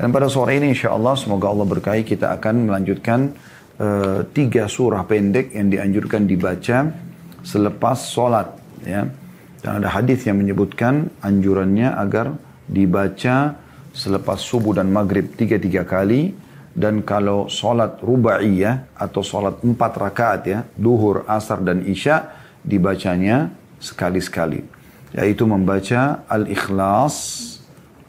Dan 0.00 0.16
pada 0.16 0.32
sore 0.32 0.56
ini 0.56 0.72
insya 0.72 0.96
Allah 0.96 1.12
semoga 1.12 1.52
Allah 1.52 1.68
berkahi 1.68 2.08
kita 2.08 2.32
akan 2.40 2.72
melanjutkan 2.72 3.36
uh, 3.76 4.24
tiga 4.32 4.64
surah 4.64 5.04
pendek 5.04 5.52
yang 5.52 5.68
dianjurkan 5.68 6.24
dibaca 6.24 6.88
selepas 7.44 8.08
sholat. 8.08 8.48
Ya. 8.80 9.12
Dan 9.60 9.84
ada 9.84 9.92
hadis 9.92 10.24
yang 10.24 10.40
menyebutkan 10.40 11.12
anjurannya 11.20 11.92
agar 11.92 12.32
dibaca 12.64 13.60
selepas 13.92 14.40
subuh 14.40 14.72
dan 14.72 14.88
maghrib 14.88 15.36
tiga-tiga 15.36 15.84
kali. 15.84 16.32
Dan 16.72 17.04
kalau 17.04 17.52
sholat 17.52 18.00
rubaiyah 18.00 18.96
atau 18.96 19.20
sholat 19.20 19.60
empat 19.60 19.92
rakaat 20.00 20.40
ya, 20.48 20.64
duhur, 20.80 21.28
asar, 21.28 21.60
dan 21.60 21.84
isya, 21.84 22.30
dibacanya 22.64 23.52
sekali-sekali. 23.76 24.64
Yaitu 25.12 25.44
membaca 25.44 26.24
Al-Ikhlas, 26.30 27.49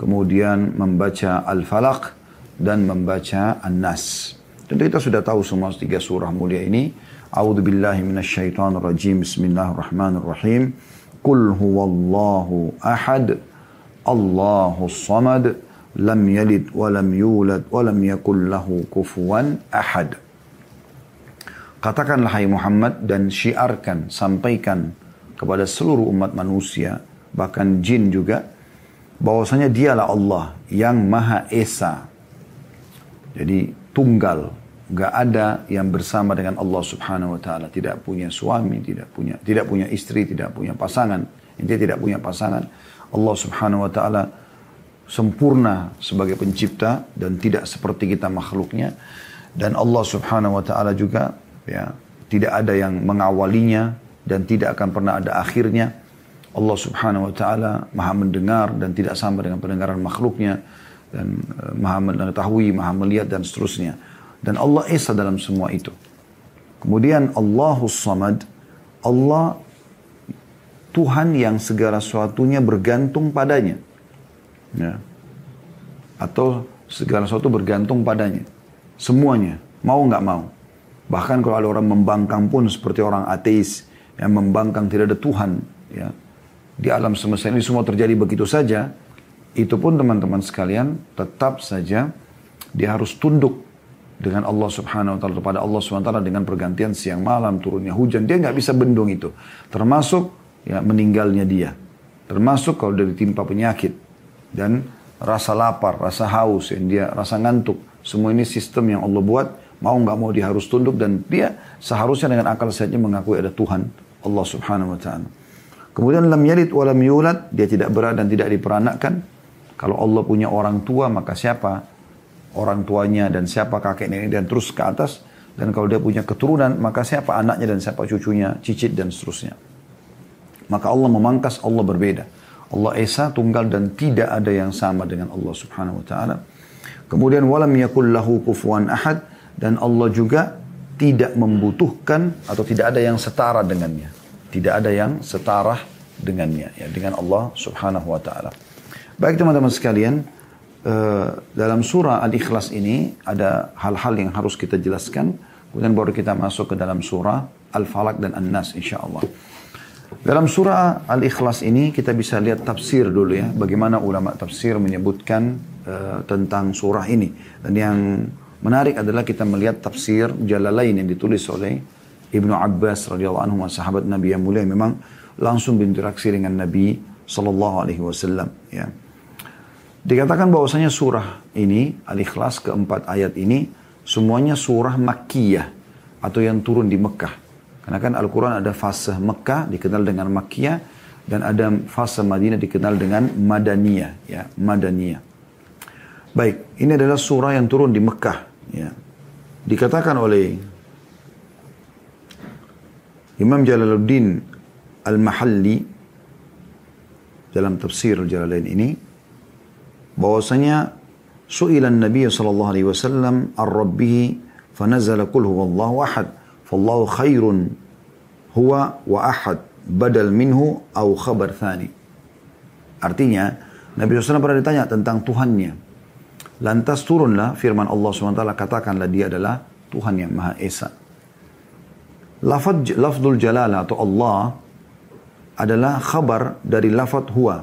kemudian 0.01 0.73
membaca 0.73 1.45
Al-Falaq 1.45 2.17
dan 2.57 2.89
membaca 2.89 3.61
An-Nas. 3.61 4.33
Tentu 4.65 4.89
kita 4.89 4.97
sudah 4.97 5.21
tahu 5.21 5.45
semua 5.45 5.69
tiga 5.77 6.01
surah 6.01 6.33
mulia 6.33 6.65
ini. 6.65 6.89
A'udzu 7.29 7.61
billahi 7.61 8.01
minasyaitonir 8.01 8.81
rajim. 8.81 9.21
Bismillahirrahmanirrahim. 9.21 10.73
Qul 11.21 11.53
huwallahu 11.53 12.73
ahad. 12.81 13.37
Allahus 14.01 15.05
samad. 15.05 15.69
Lam 15.91 16.21
yalid 16.23 16.71
wa 16.71 16.87
lam 16.87 17.11
yulad 17.11 17.67
wa 17.67 17.83
lam 17.83 17.99
yakul 18.01 18.47
lahu 18.47 18.87
kufuwan 18.89 19.59
ahad. 19.69 20.17
Katakanlah 21.83 22.31
hai 22.31 22.47
Muhammad 22.47 23.03
dan 23.03 23.27
syiarkan, 23.27 24.07
sampaikan 24.07 24.95
kepada 25.35 25.67
seluruh 25.67 26.07
umat 26.15 26.31
manusia, 26.31 27.03
bahkan 27.35 27.83
jin 27.83 28.07
juga, 28.07 28.47
bahwasanya 29.21 29.69
dialah 29.69 30.09
Allah 30.09 30.45
yang 30.73 30.97
Maha 31.05 31.45
Esa. 31.53 32.09
Jadi 33.37 33.71
tunggal, 33.93 34.51
nggak 34.91 35.11
ada 35.13 35.63
yang 35.71 35.87
bersama 35.93 36.33
dengan 36.33 36.57
Allah 36.59 36.83
Subhanahu 36.83 37.37
wa 37.37 37.39
taala, 37.39 37.69
tidak 37.69 38.01
punya 38.01 38.27
suami, 38.27 38.81
tidak 38.81 39.07
punya 39.13 39.37
tidak 39.39 39.69
punya 39.69 39.87
istri, 39.87 40.25
tidak 40.25 40.51
punya 40.51 40.73
pasangan. 40.73 41.23
Intinya 41.61 41.79
tidak 41.79 41.97
punya 42.01 42.17
pasangan. 42.17 42.65
Allah 43.13 43.35
Subhanahu 43.37 43.85
wa 43.85 43.91
taala 43.93 44.23
sempurna 45.05 45.93
sebagai 46.01 46.35
pencipta 46.35 47.05
dan 47.13 47.37
tidak 47.37 47.69
seperti 47.69 48.17
kita 48.17 48.27
makhluknya. 48.27 48.97
Dan 49.53 49.77
Allah 49.77 50.03
Subhanahu 50.03 50.59
wa 50.59 50.63
taala 50.65 50.91
juga 50.97 51.37
ya 51.69 51.93
tidak 52.27 52.51
ada 52.51 52.73
yang 52.73 52.99
mengawalinya 53.03 53.95
dan 54.25 54.43
tidak 54.49 54.75
akan 54.75 54.89
pernah 54.91 55.13
ada 55.21 55.39
akhirnya. 55.39 56.00
Allah 56.51 56.75
subhanahu 56.75 57.31
wa 57.31 57.33
ta'ala 57.33 57.71
maha 57.95 58.11
mendengar 58.11 58.75
dan 58.75 58.91
tidak 58.91 59.15
sama 59.15 59.39
dengan 59.39 59.63
pendengaran 59.63 59.99
makhluknya 60.03 60.59
dan 61.11 61.39
uh, 61.55 61.71
maha 61.79 61.99
mengetahui, 62.03 62.75
maha 62.75 62.91
melihat 62.91 63.31
dan 63.31 63.47
seterusnya. 63.47 63.95
Dan 64.43 64.59
Allah 64.59 64.83
Esa 64.91 65.15
dalam 65.15 65.39
semua 65.39 65.71
itu. 65.71 65.93
Kemudian 66.83 67.31
Allahus 67.37 67.95
Samad, 67.95 68.43
Allah 69.05 69.55
Tuhan 70.91 71.37
yang 71.39 71.55
segala 71.61 72.03
sesuatunya 72.03 72.59
bergantung 72.59 73.31
padanya. 73.31 73.79
Ya. 74.75 74.99
Atau 76.19 76.67
segala 76.91 77.29
sesuatu 77.29 77.47
bergantung 77.47 78.03
padanya. 78.03 78.43
Semuanya, 78.99 79.55
mau 79.87 80.03
nggak 80.03 80.23
mau. 80.25 80.51
Bahkan 81.07 81.39
kalau 81.45 81.55
ada 81.55 81.67
orang 81.79 81.87
membangkang 81.87 82.51
pun 82.51 82.67
seperti 82.67 82.99
orang 82.99 83.23
ateis 83.29 83.87
yang 84.19 84.35
membangkang 84.35 84.91
tidak 84.91 85.15
ada 85.15 85.17
Tuhan, 85.17 85.51
ya 85.95 86.11
di 86.81 86.89
alam 86.89 87.13
semesta 87.13 87.53
ini 87.53 87.61
semua 87.61 87.85
terjadi 87.85 88.17
begitu 88.17 88.49
saja, 88.49 88.89
itu 89.53 89.77
pun 89.77 89.93
teman-teman 90.01 90.41
sekalian 90.41 90.97
tetap 91.13 91.61
saja 91.61 92.09
dia 92.73 92.87
harus 92.89 93.13
tunduk 93.21 93.61
dengan 94.17 94.49
Allah 94.49 94.65
Subhanahu 94.65 95.17
wa 95.17 95.19
taala 95.21 95.35
kepada 95.37 95.57
Allah 95.61 95.77
Subhanahu 95.77 96.01
wa 96.01 96.09
taala 96.09 96.23
dengan 96.25 96.41
pergantian 96.41 96.97
siang 96.97 97.21
malam 97.21 97.61
turunnya 97.61 97.93
hujan. 97.93 98.25
Dia 98.25 98.41
nggak 98.41 98.57
bisa 98.57 98.73
bendung 98.73 99.13
itu. 99.13 99.29
Termasuk 99.69 100.33
ya 100.65 100.81
meninggalnya 100.81 101.45
dia. 101.45 101.77
Termasuk 102.25 102.81
kalau 102.81 102.97
dia 102.97 103.05
ditimpa 103.05 103.45
penyakit 103.45 103.93
dan 104.49 104.81
rasa 105.21 105.53
lapar 105.53 106.01
rasa 106.01 106.25
haus 106.25 106.73
yang 106.73 106.89
dia 106.89 107.05
rasa 107.13 107.37
ngantuk. 107.37 107.77
Semua 108.01 108.33
ini 108.33 108.41
sistem 108.41 108.97
yang 108.97 109.01
Allah 109.05 109.21
buat. 109.21 109.47
Mau 109.81 109.97
nggak 110.01 110.17
mau 110.17 110.33
dia 110.33 110.49
harus 110.49 110.65
tunduk 110.65 110.97
dan 110.97 111.21
dia 111.29 111.57
seharusnya 111.77 112.33
dengan 112.33 112.53
akal 112.53 112.73
sehatnya 112.73 112.97
mengakui 112.97 113.37
ada 113.41 113.49
Tuhan 113.53 113.89
Allah 114.21 114.45
Subhanahu 114.45 114.93
wa 114.93 114.99
taala 115.01 115.40
Kemudian 115.91 116.31
lam 116.31 116.39
yalid 116.43 116.71
wa 116.71 116.83
lam 116.87 116.99
yulad, 117.03 117.51
dia 117.51 117.67
tidak 117.67 117.91
berat 117.91 118.15
dan 118.15 118.31
tidak 118.31 118.47
diperanakkan. 118.47 119.13
Kalau 119.75 119.99
Allah 119.99 120.21
punya 120.23 120.47
orang 120.47 120.87
tua, 120.87 121.11
maka 121.11 121.35
siapa 121.35 121.83
orang 122.55 122.87
tuanya 122.87 123.27
dan 123.27 123.47
siapa 123.47 123.83
kakek 123.83 124.07
nenek 124.07 124.29
dan 124.31 124.43
terus 124.47 124.71
ke 124.71 124.79
atas. 124.79 125.25
Dan 125.51 125.75
kalau 125.75 125.91
dia 125.91 125.99
punya 125.99 126.23
keturunan, 126.23 126.79
maka 126.79 127.03
siapa 127.03 127.35
anaknya 127.35 127.75
dan 127.75 127.79
siapa 127.83 128.07
cucunya, 128.07 128.55
cicit 128.63 128.95
dan 128.95 129.11
seterusnya. 129.11 129.51
Maka 130.71 130.87
Allah 130.87 131.11
memangkas, 131.11 131.59
Allah 131.59 131.83
berbeda. 131.83 132.23
Allah 132.71 132.91
Esa 133.03 133.35
tunggal 133.35 133.67
dan 133.67 133.91
tidak 133.91 134.31
ada 134.31 134.47
yang 134.47 134.71
sama 134.71 135.03
dengan 135.03 135.27
Allah 135.35 135.51
Subhanahu 135.51 135.99
wa 135.99 136.05
taala. 136.07 136.35
Kemudian 137.11 137.43
walam 137.43 137.75
yakul 137.75 138.15
lahu 138.15 138.39
kufuwan 138.47 138.87
ahad 138.87 139.27
dan 139.59 139.75
Allah 139.75 140.07
juga 140.07 140.55
tidak 140.95 141.35
membutuhkan 141.35 142.31
atau 142.47 142.63
tidak 142.63 142.95
ada 142.95 143.03
yang 143.03 143.19
setara 143.19 143.59
dengannya. 143.67 144.20
Tidak 144.51 144.73
ada 144.83 144.91
yang 144.91 145.23
setara 145.23 145.79
dengannya, 146.19 146.75
ya, 146.75 146.87
dengan 146.91 147.15
Allah 147.17 147.55
subhanahu 147.55 148.11
wa 148.11 148.19
ta'ala. 148.19 148.51
Baik 149.15 149.39
teman-teman 149.39 149.71
sekalian, 149.71 150.27
uh, 150.83 151.39
dalam 151.55 151.81
surah 151.81 152.19
Al-Ikhlas 152.19 152.75
ini 152.75 153.15
ada 153.23 153.71
hal-hal 153.79 154.13
yang 154.19 154.31
harus 154.35 154.59
kita 154.59 154.75
jelaskan. 154.75 155.39
Kemudian 155.71 155.95
baru 155.95 156.11
kita 156.11 156.35
masuk 156.35 156.73
ke 156.73 156.75
dalam 156.75 156.99
surah 156.99 157.47
Al-Falaq 157.71 158.19
dan 158.19 158.35
An-Nas 158.35 158.75
insya 158.75 158.99
Allah. 158.99 159.23
Dalam 160.19 160.51
surah 160.51 161.07
Al-Ikhlas 161.07 161.63
ini 161.63 161.95
kita 161.95 162.11
bisa 162.11 162.35
lihat 162.43 162.67
tafsir 162.67 163.07
dulu 163.07 163.31
ya. 163.31 163.47
Bagaimana 163.47 164.03
ulama 164.03 164.35
tafsir 164.35 164.75
menyebutkan 164.75 165.55
uh, 165.87 166.19
tentang 166.27 166.75
surah 166.75 167.07
ini. 167.07 167.31
Dan 167.63 167.73
yang 167.73 167.97
menarik 168.59 168.99
adalah 168.99 169.23
kita 169.23 169.47
melihat 169.47 169.79
tafsir 169.79 170.27
Jalalain 170.43 170.91
yang 170.91 171.07
ditulis 171.07 171.47
oleh 171.47 172.00
Ibnu 172.31 172.55
Abbas 172.55 173.11
radhiyallahu 173.11 173.43
anhu 173.43 173.67
sahabat 173.67 174.07
Nabi 174.07 174.31
yang 174.31 174.43
mulia 174.43 174.63
memang 174.63 174.97
langsung 175.35 175.75
berinteraksi 175.75 176.31
dengan 176.31 176.55
Nabi 176.55 176.95
sallallahu 177.27 177.75
alaihi 177.87 178.01
wasallam 178.01 178.49
ya. 178.71 178.87
Dikatakan 180.01 180.49
bahwasanya 180.49 180.89
surah 180.89 181.45
ini 181.53 181.93
Al-Ikhlas 182.09 182.57
keempat 182.63 183.05
ayat 183.05 183.37
ini 183.37 183.69
semuanya 184.01 184.57
surah 184.57 184.97
Makkiyah 184.97 185.67
atau 186.25 186.41
yang 186.41 186.65
turun 186.65 186.89
di 186.89 186.97
Mekah. 186.97 187.33
Karena 187.85 187.97
kan 188.01 188.13
Al-Quran 188.17 188.61
ada 188.61 188.73
fase 188.73 189.13
Mekah 189.13 189.69
dikenal 189.69 190.01
dengan 190.01 190.33
Makkiyah 190.33 190.77
dan 191.25 191.45
ada 191.45 191.69
fase 191.85 192.25
Madinah 192.25 192.57
dikenal 192.57 192.97
dengan 192.97 193.29
Madaniyah 193.29 194.11
ya, 194.25 194.49
Madaniyah. 194.57 195.21
Baik, 196.31 196.79
ini 196.81 196.91
adalah 196.95 197.19
surah 197.19 197.53
yang 197.53 197.67
turun 197.69 197.93
di 197.93 198.01
Mekah 198.01 198.37
ya. 198.73 198.89
Dikatakan 199.61 200.17
oleh 200.17 200.70
Imam 203.41 203.65
Jalaluddin 203.65 204.37
Al-Mahalli 205.01 205.81
dalam 207.49 207.81
tafsir 207.81 208.21
Jalalain 208.29 208.69
ini 208.69 208.93
bahwasanya 210.13 210.93
su'ilan 211.49 211.97
Nabi 211.97 212.29
sallallahu 212.29 212.69
alaihi 212.69 212.85
wasallam 212.85 213.57
ar-rabbih 213.57 214.37
fanazala 214.77 215.25
qul 215.25 215.49
huwallahu 215.49 216.05
ahad 216.05 216.29
fallahu 216.69 217.09
khairun 217.09 217.73
huwa 218.53 219.01
wa 219.09 219.19
ahad 219.25 219.57
badal 219.89 220.29
minhu 220.29 220.85
au 220.93 221.17
khabar 221.17 221.49
thani. 221.57 221.89
Artinya 223.01 223.57
Nabi 223.97 224.21
SAW 224.21 224.37
pernah 224.37 224.61
ditanya 224.61 224.85
tentang 224.85 225.25
Tuhannya. 225.25 225.73
Lantas 226.61 227.01
turunlah 227.01 227.57
firman 227.57 227.89
Allah 227.89 228.13
SWT 228.13 228.37
katakanlah 228.53 229.09
dia 229.09 229.25
adalah 229.25 229.65
Tuhan 229.89 230.21
yang 230.21 230.29
Maha 230.29 230.53
Esa 230.61 231.00
Lafad, 232.41 232.97
lafzul 232.97 233.37
jalalah 233.37 233.85
atau 233.85 234.01
Allah 234.01 234.57
adalah 235.57 236.01
khabar 236.01 236.57
dari 236.65 236.89
lafad 236.89 237.29
huwa. 237.33 237.61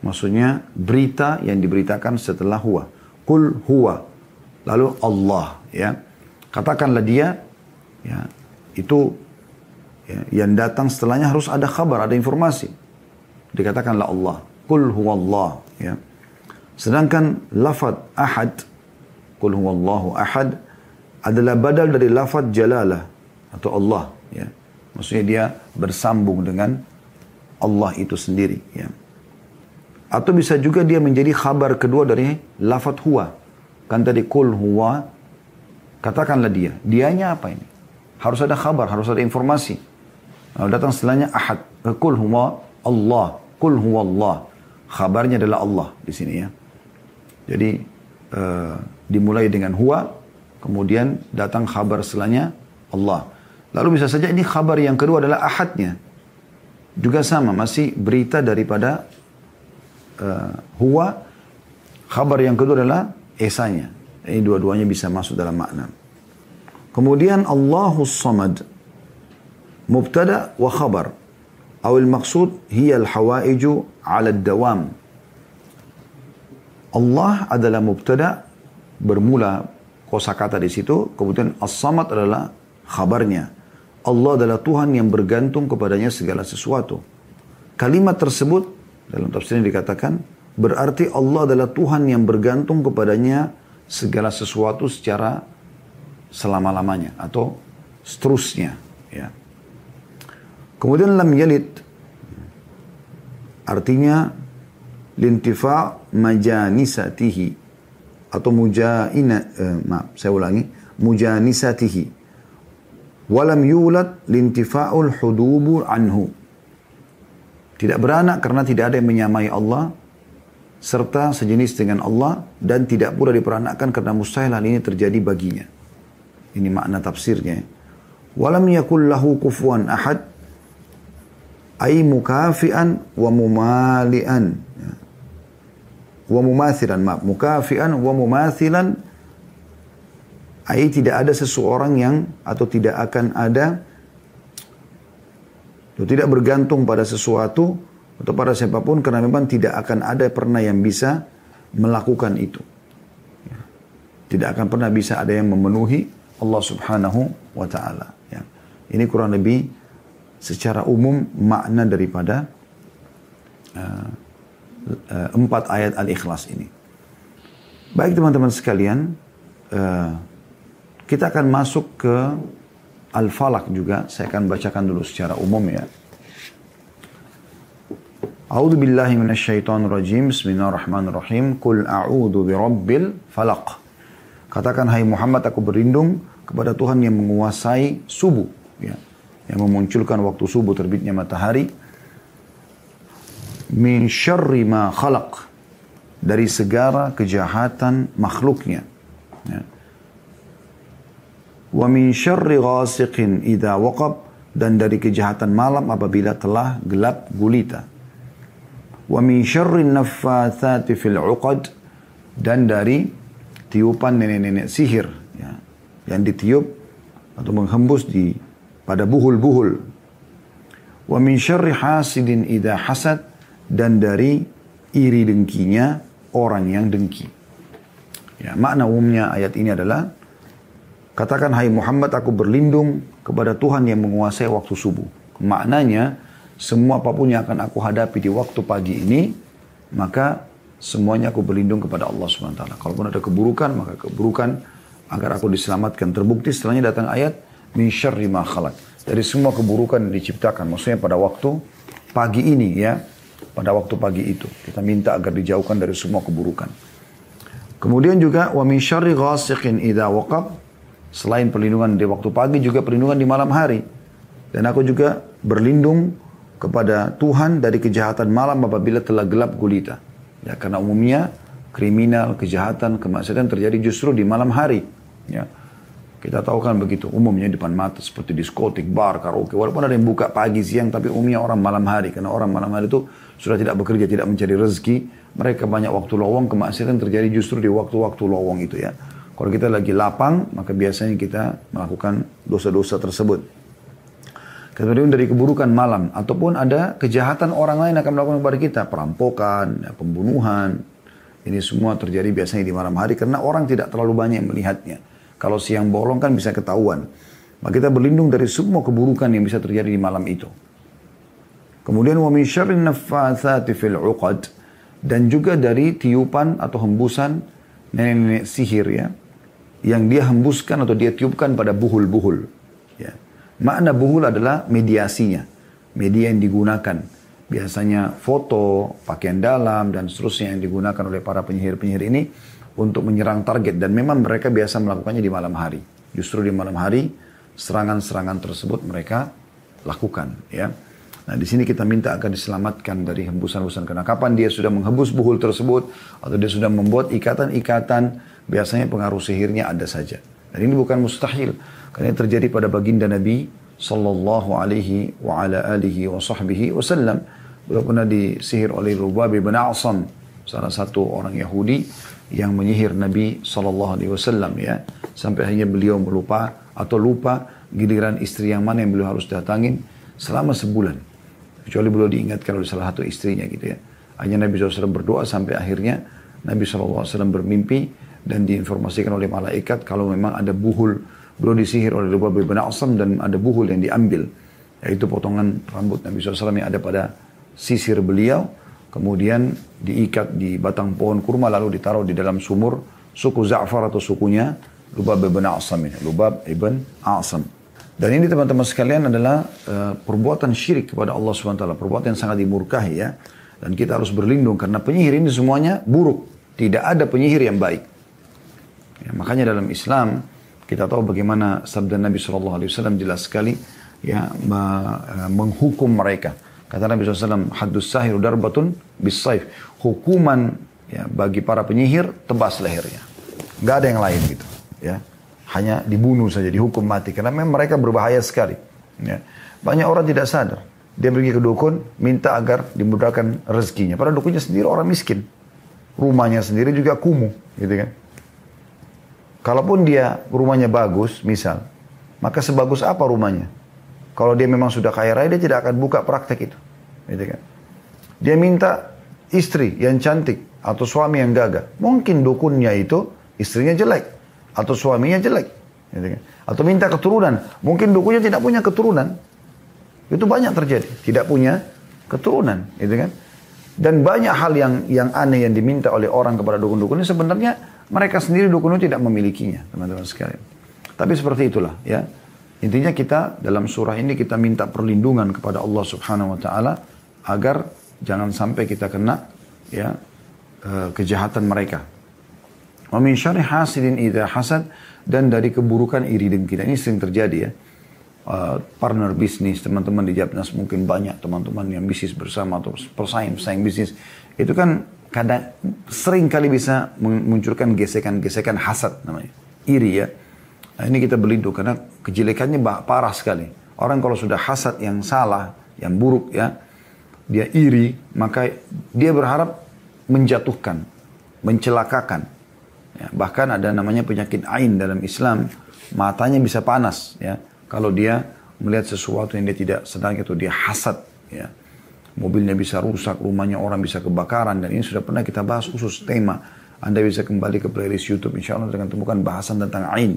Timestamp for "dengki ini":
486.28-486.76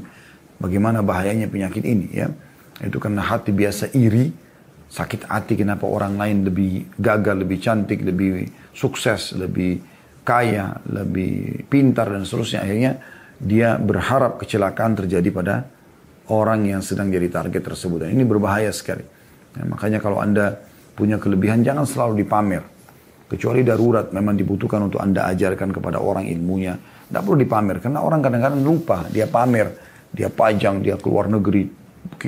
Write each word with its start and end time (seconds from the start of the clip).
Bagaimana 0.63 1.03
bahayanya 1.03 1.51
penyakit 1.51 1.83
ini 1.83 2.07
ya. 2.13 2.31
Itu 2.79 2.95
karena 3.03 3.19
hati 3.19 3.51
biasa 3.51 3.91
iri, 3.99 4.31
sakit 4.87 5.27
hati 5.27 5.59
kenapa 5.59 5.83
orang 5.83 6.15
lain 6.15 6.47
lebih 6.47 6.87
gagal, 6.95 7.35
lebih 7.43 7.57
cantik, 7.59 7.99
lebih 7.99 8.47
sukses, 8.71 9.35
lebih 9.35 9.83
kaya, 10.23 10.79
lebih 10.87 11.67
pintar 11.67 12.07
dan 12.15 12.23
seterusnya. 12.23 12.63
Akhirnya 12.63 12.91
dia 13.43 13.75
berharap 13.75 14.39
kecelakaan 14.39 14.95
terjadi 15.03 15.29
pada 15.35 15.55
orang 16.31 16.63
yang 16.63 16.79
sedang 16.79 17.11
jadi 17.11 17.27
target 17.27 17.59
tersebut. 17.59 18.07
Dan 18.07 18.15
ini 18.15 18.23
berbahaya 18.23 18.71
sekali. 18.71 19.03
Ya, 19.53 19.67
makanya 19.67 19.99
kalau 19.99 20.23
Anda 20.23 20.63
punya 20.93 21.17
kelebihan 21.17 21.65
jangan 21.65 21.85
selalu 21.85 22.25
dipamer. 22.25 22.63
Kecuali 23.29 23.65
darurat 23.65 24.13
memang 24.13 24.37
dibutuhkan 24.37 24.85
untuk 24.85 25.01
Anda 25.01 25.25
ajarkan 25.33 25.73
kepada 25.73 25.97
orang 25.97 26.29
ilmunya. 26.29 26.77
Tidak 26.77 27.21
perlu 27.21 27.37
dipamer 27.41 27.81
karena 27.81 28.05
orang 28.05 28.21
kadang-kadang 28.21 28.61
lupa 28.61 29.09
dia 29.09 29.25
pamer 29.25 29.93
dia 30.13 30.29
pajang, 30.29 30.85
dia 30.85 30.95
keluar 30.95 31.25
negeri, 31.25 31.65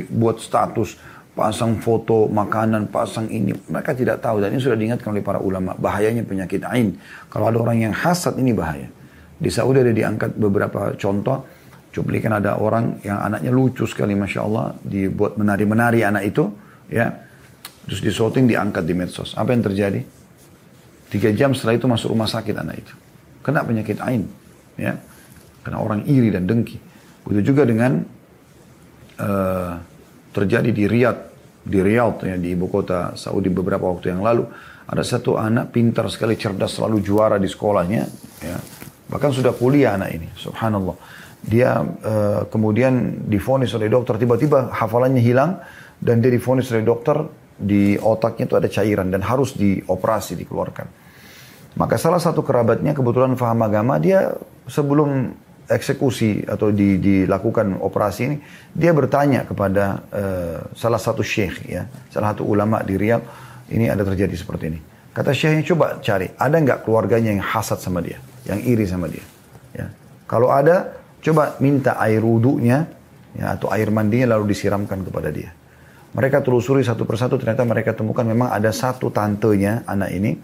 buat 0.10 0.42
status, 0.42 0.98
pasang 1.38 1.78
foto, 1.78 2.26
makanan, 2.26 2.90
pasang 2.90 3.30
ini. 3.30 3.54
Mereka 3.54 3.94
tidak 3.94 4.26
tahu 4.26 4.42
dan 4.42 4.50
ini 4.50 4.60
sudah 4.60 4.74
diingatkan 4.74 5.14
oleh 5.14 5.22
para 5.22 5.38
ulama. 5.38 5.78
Bahayanya 5.78 6.26
penyakit 6.26 6.66
ain. 6.66 6.98
Kalau 7.30 7.46
ada 7.46 7.62
orang 7.62 7.86
yang 7.86 7.94
hasad 7.94 8.42
ini 8.42 8.58
bahaya. 8.58 8.90
Di 9.38 9.54
Saudi 9.54 9.86
ada 9.86 9.94
diangkat 9.94 10.34
beberapa 10.34 10.98
contoh. 10.98 11.46
Cuplikan 11.94 12.36
ada 12.36 12.60
orang 12.60 13.00
yang 13.06 13.22
anaknya 13.22 13.54
lucu 13.54 13.86
sekali 13.86 14.18
Masya 14.18 14.40
Allah. 14.42 14.74
Dibuat 14.82 15.38
menari-menari 15.38 16.02
anak 16.02 16.26
itu. 16.26 16.50
ya 16.90 17.22
Terus 17.86 18.02
di 18.02 18.10
shooting 18.10 18.50
diangkat 18.50 18.84
di 18.84 18.94
medsos. 18.98 19.38
Apa 19.38 19.54
yang 19.54 19.62
terjadi? 19.62 20.02
Tiga 21.06 21.30
jam 21.38 21.54
setelah 21.54 21.78
itu 21.78 21.86
masuk 21.86 22.18
rumah 22.18 22.26
sakit 22.26 22.56
anak 22.58 22.82
itu. 22.82 22.94
Kena 23.46 23.62
penyakit 23.62 24.02
ain. 24.02 24.26
Ya. 24.74 24.98
Kena 25.62 25.82
orang 25.82 26.02
iri 26.10 26.34
dan 26.34 26.50
dengki. 26.50 26.82
Begitu 27.26 27.54
juga 27.54 27.66
dengan 27.66 28.02
uh, 29.22 29.72
terjadi 30.34 30.70
di 30.70 30.86
Riyadh, 30.86 31.22
di 31.66 31.80
Riyadh 31.82 32.26
ya, 32.26 32.36
di 32.38 32.54
ibu 32.54 32.70
kota 32.70 33.14
Saudi 33.18 33.50
beberapa 33.50 33.86
waktu 33.86 34.14
yang 34.14 34.22
lalu. 34.26 34.46
Ada 34.86 35.02
satu 35.02 35.38
anak 35.38 35.74
pintar 35.74 36.06
sekali, 36.14 36.38
cerdas, 36.38 36.78
selalu 36.78 37.02
juara 37.02 37.42
di 37.42 37.50
sekolahnya. 37.50 38.04
Ya. 38.46 38.58
Bahkan 39.10 39.30
sudah 39.34 39.54
kuliah 39.54 39.98
anak 39.98 40.10
ini, 40.14 40.30
subhanallah. 40.38 40.98
Dia 41.46 41.82
uh, 41.82 42.50
kemudian 42.50 43.26
difonis 43.30 43.74
oleh 43.78 43.90
dokter, 43.90 44.18
tiba-tiba 44.18 44.74
hafalannya 44.74 45.22
hilang. 45.22 45.62
Dan 45.96 46.22
dia 46.22 46.30
difonis 46.30 46.70
oleh 46.74 46.86
dokter, 46.86 47.18
di 47.56 47.96
otaknya 47.96 48.52
itu 48.52 48.56
ada 48.60 48.68
cairan 48.68 49.08
dan 49.10 49.24
harus 49.24 49.56
dioperasi, 49.56 50.36
dikeluarkan. 50.36 50.88
Maka 51.76 51.96
salah 52.00 52.20
satu 52.20 52.40
kerabatnya 52.44 52.96
kebetulan 52.96 53.36
faham 53.36 53.60
agama, 53.64 54.00
dia 54.00 54.32
sebelum 54.68 55.32
eksekusi 55.66 56.46
atau 56.46 56.70
di, 56.70 57.02
dilakukan 57.02 57.82
operasi 57.82 58.20
ini, 58.28 58.38
dia 58.72 58.94
bertanya 58.94 59.44
kepada 59.44 60.06
uh, 60.14 60.60
salah 60.78 61.02
satu 61.02 61.26
syekh 61.26 61.68
ya, 61.68 61.90
salah 62.14 62.32
satu 62.32 62.48
ulama 62.48 62.80
di 62.86 62.96
Riyadh, 62.96 63.26
ini 63.74 63.90
ada 63.90 64.06
terjadi 64.06 64.36
seperti 64.38 64.64
ini. 64.72 64.80
Kata 65.16 65.32
syekhnya 65.32 65.64
coba 65.64 65.86
cari, 66.04 66.28
ada 66.36 66.56
nggak 66.60 66.86
keluarganya 66.86 67.34
yang 67.34 67.44
hasad 67.44 67.80
sama 67.82 68.04
dia, 68.04 68.20
yang 68.46 68.60
iri 68.62 68.86
sama 68.86 69.08
dia. 69.08 69.26
Ya. 69.74 69.88
Kalau 70.28 70.52
ada, 70.52 71.02
coba 71.24 71.58
minta 71.60 71.98
air 71.98 72.22
wudhunya 72.24 72.86
ya, 73.36 73.46
atau 73.58 73.72
air 73.74 73.90
mandinya 73.90 74.38
lalu 74.38 74.54
disiramkan 74.54 75.02
kepada 75.04 75.32
dia. 75.34 75.52
Mereka 76.16 76.40
telusuri 76.40 76.80
satu 76.82 77.04
persatu, 77.04 77.36
ternyata 77.36 77.68
mereka 77.68 77.92
temukan 77.92 78.24
memang 78.24 78.48
ada 78.48 78.72
satu 78.72 79.12
tantenya 79.12 79.84
anak 79.84 80.16
ini, 80.16 80.40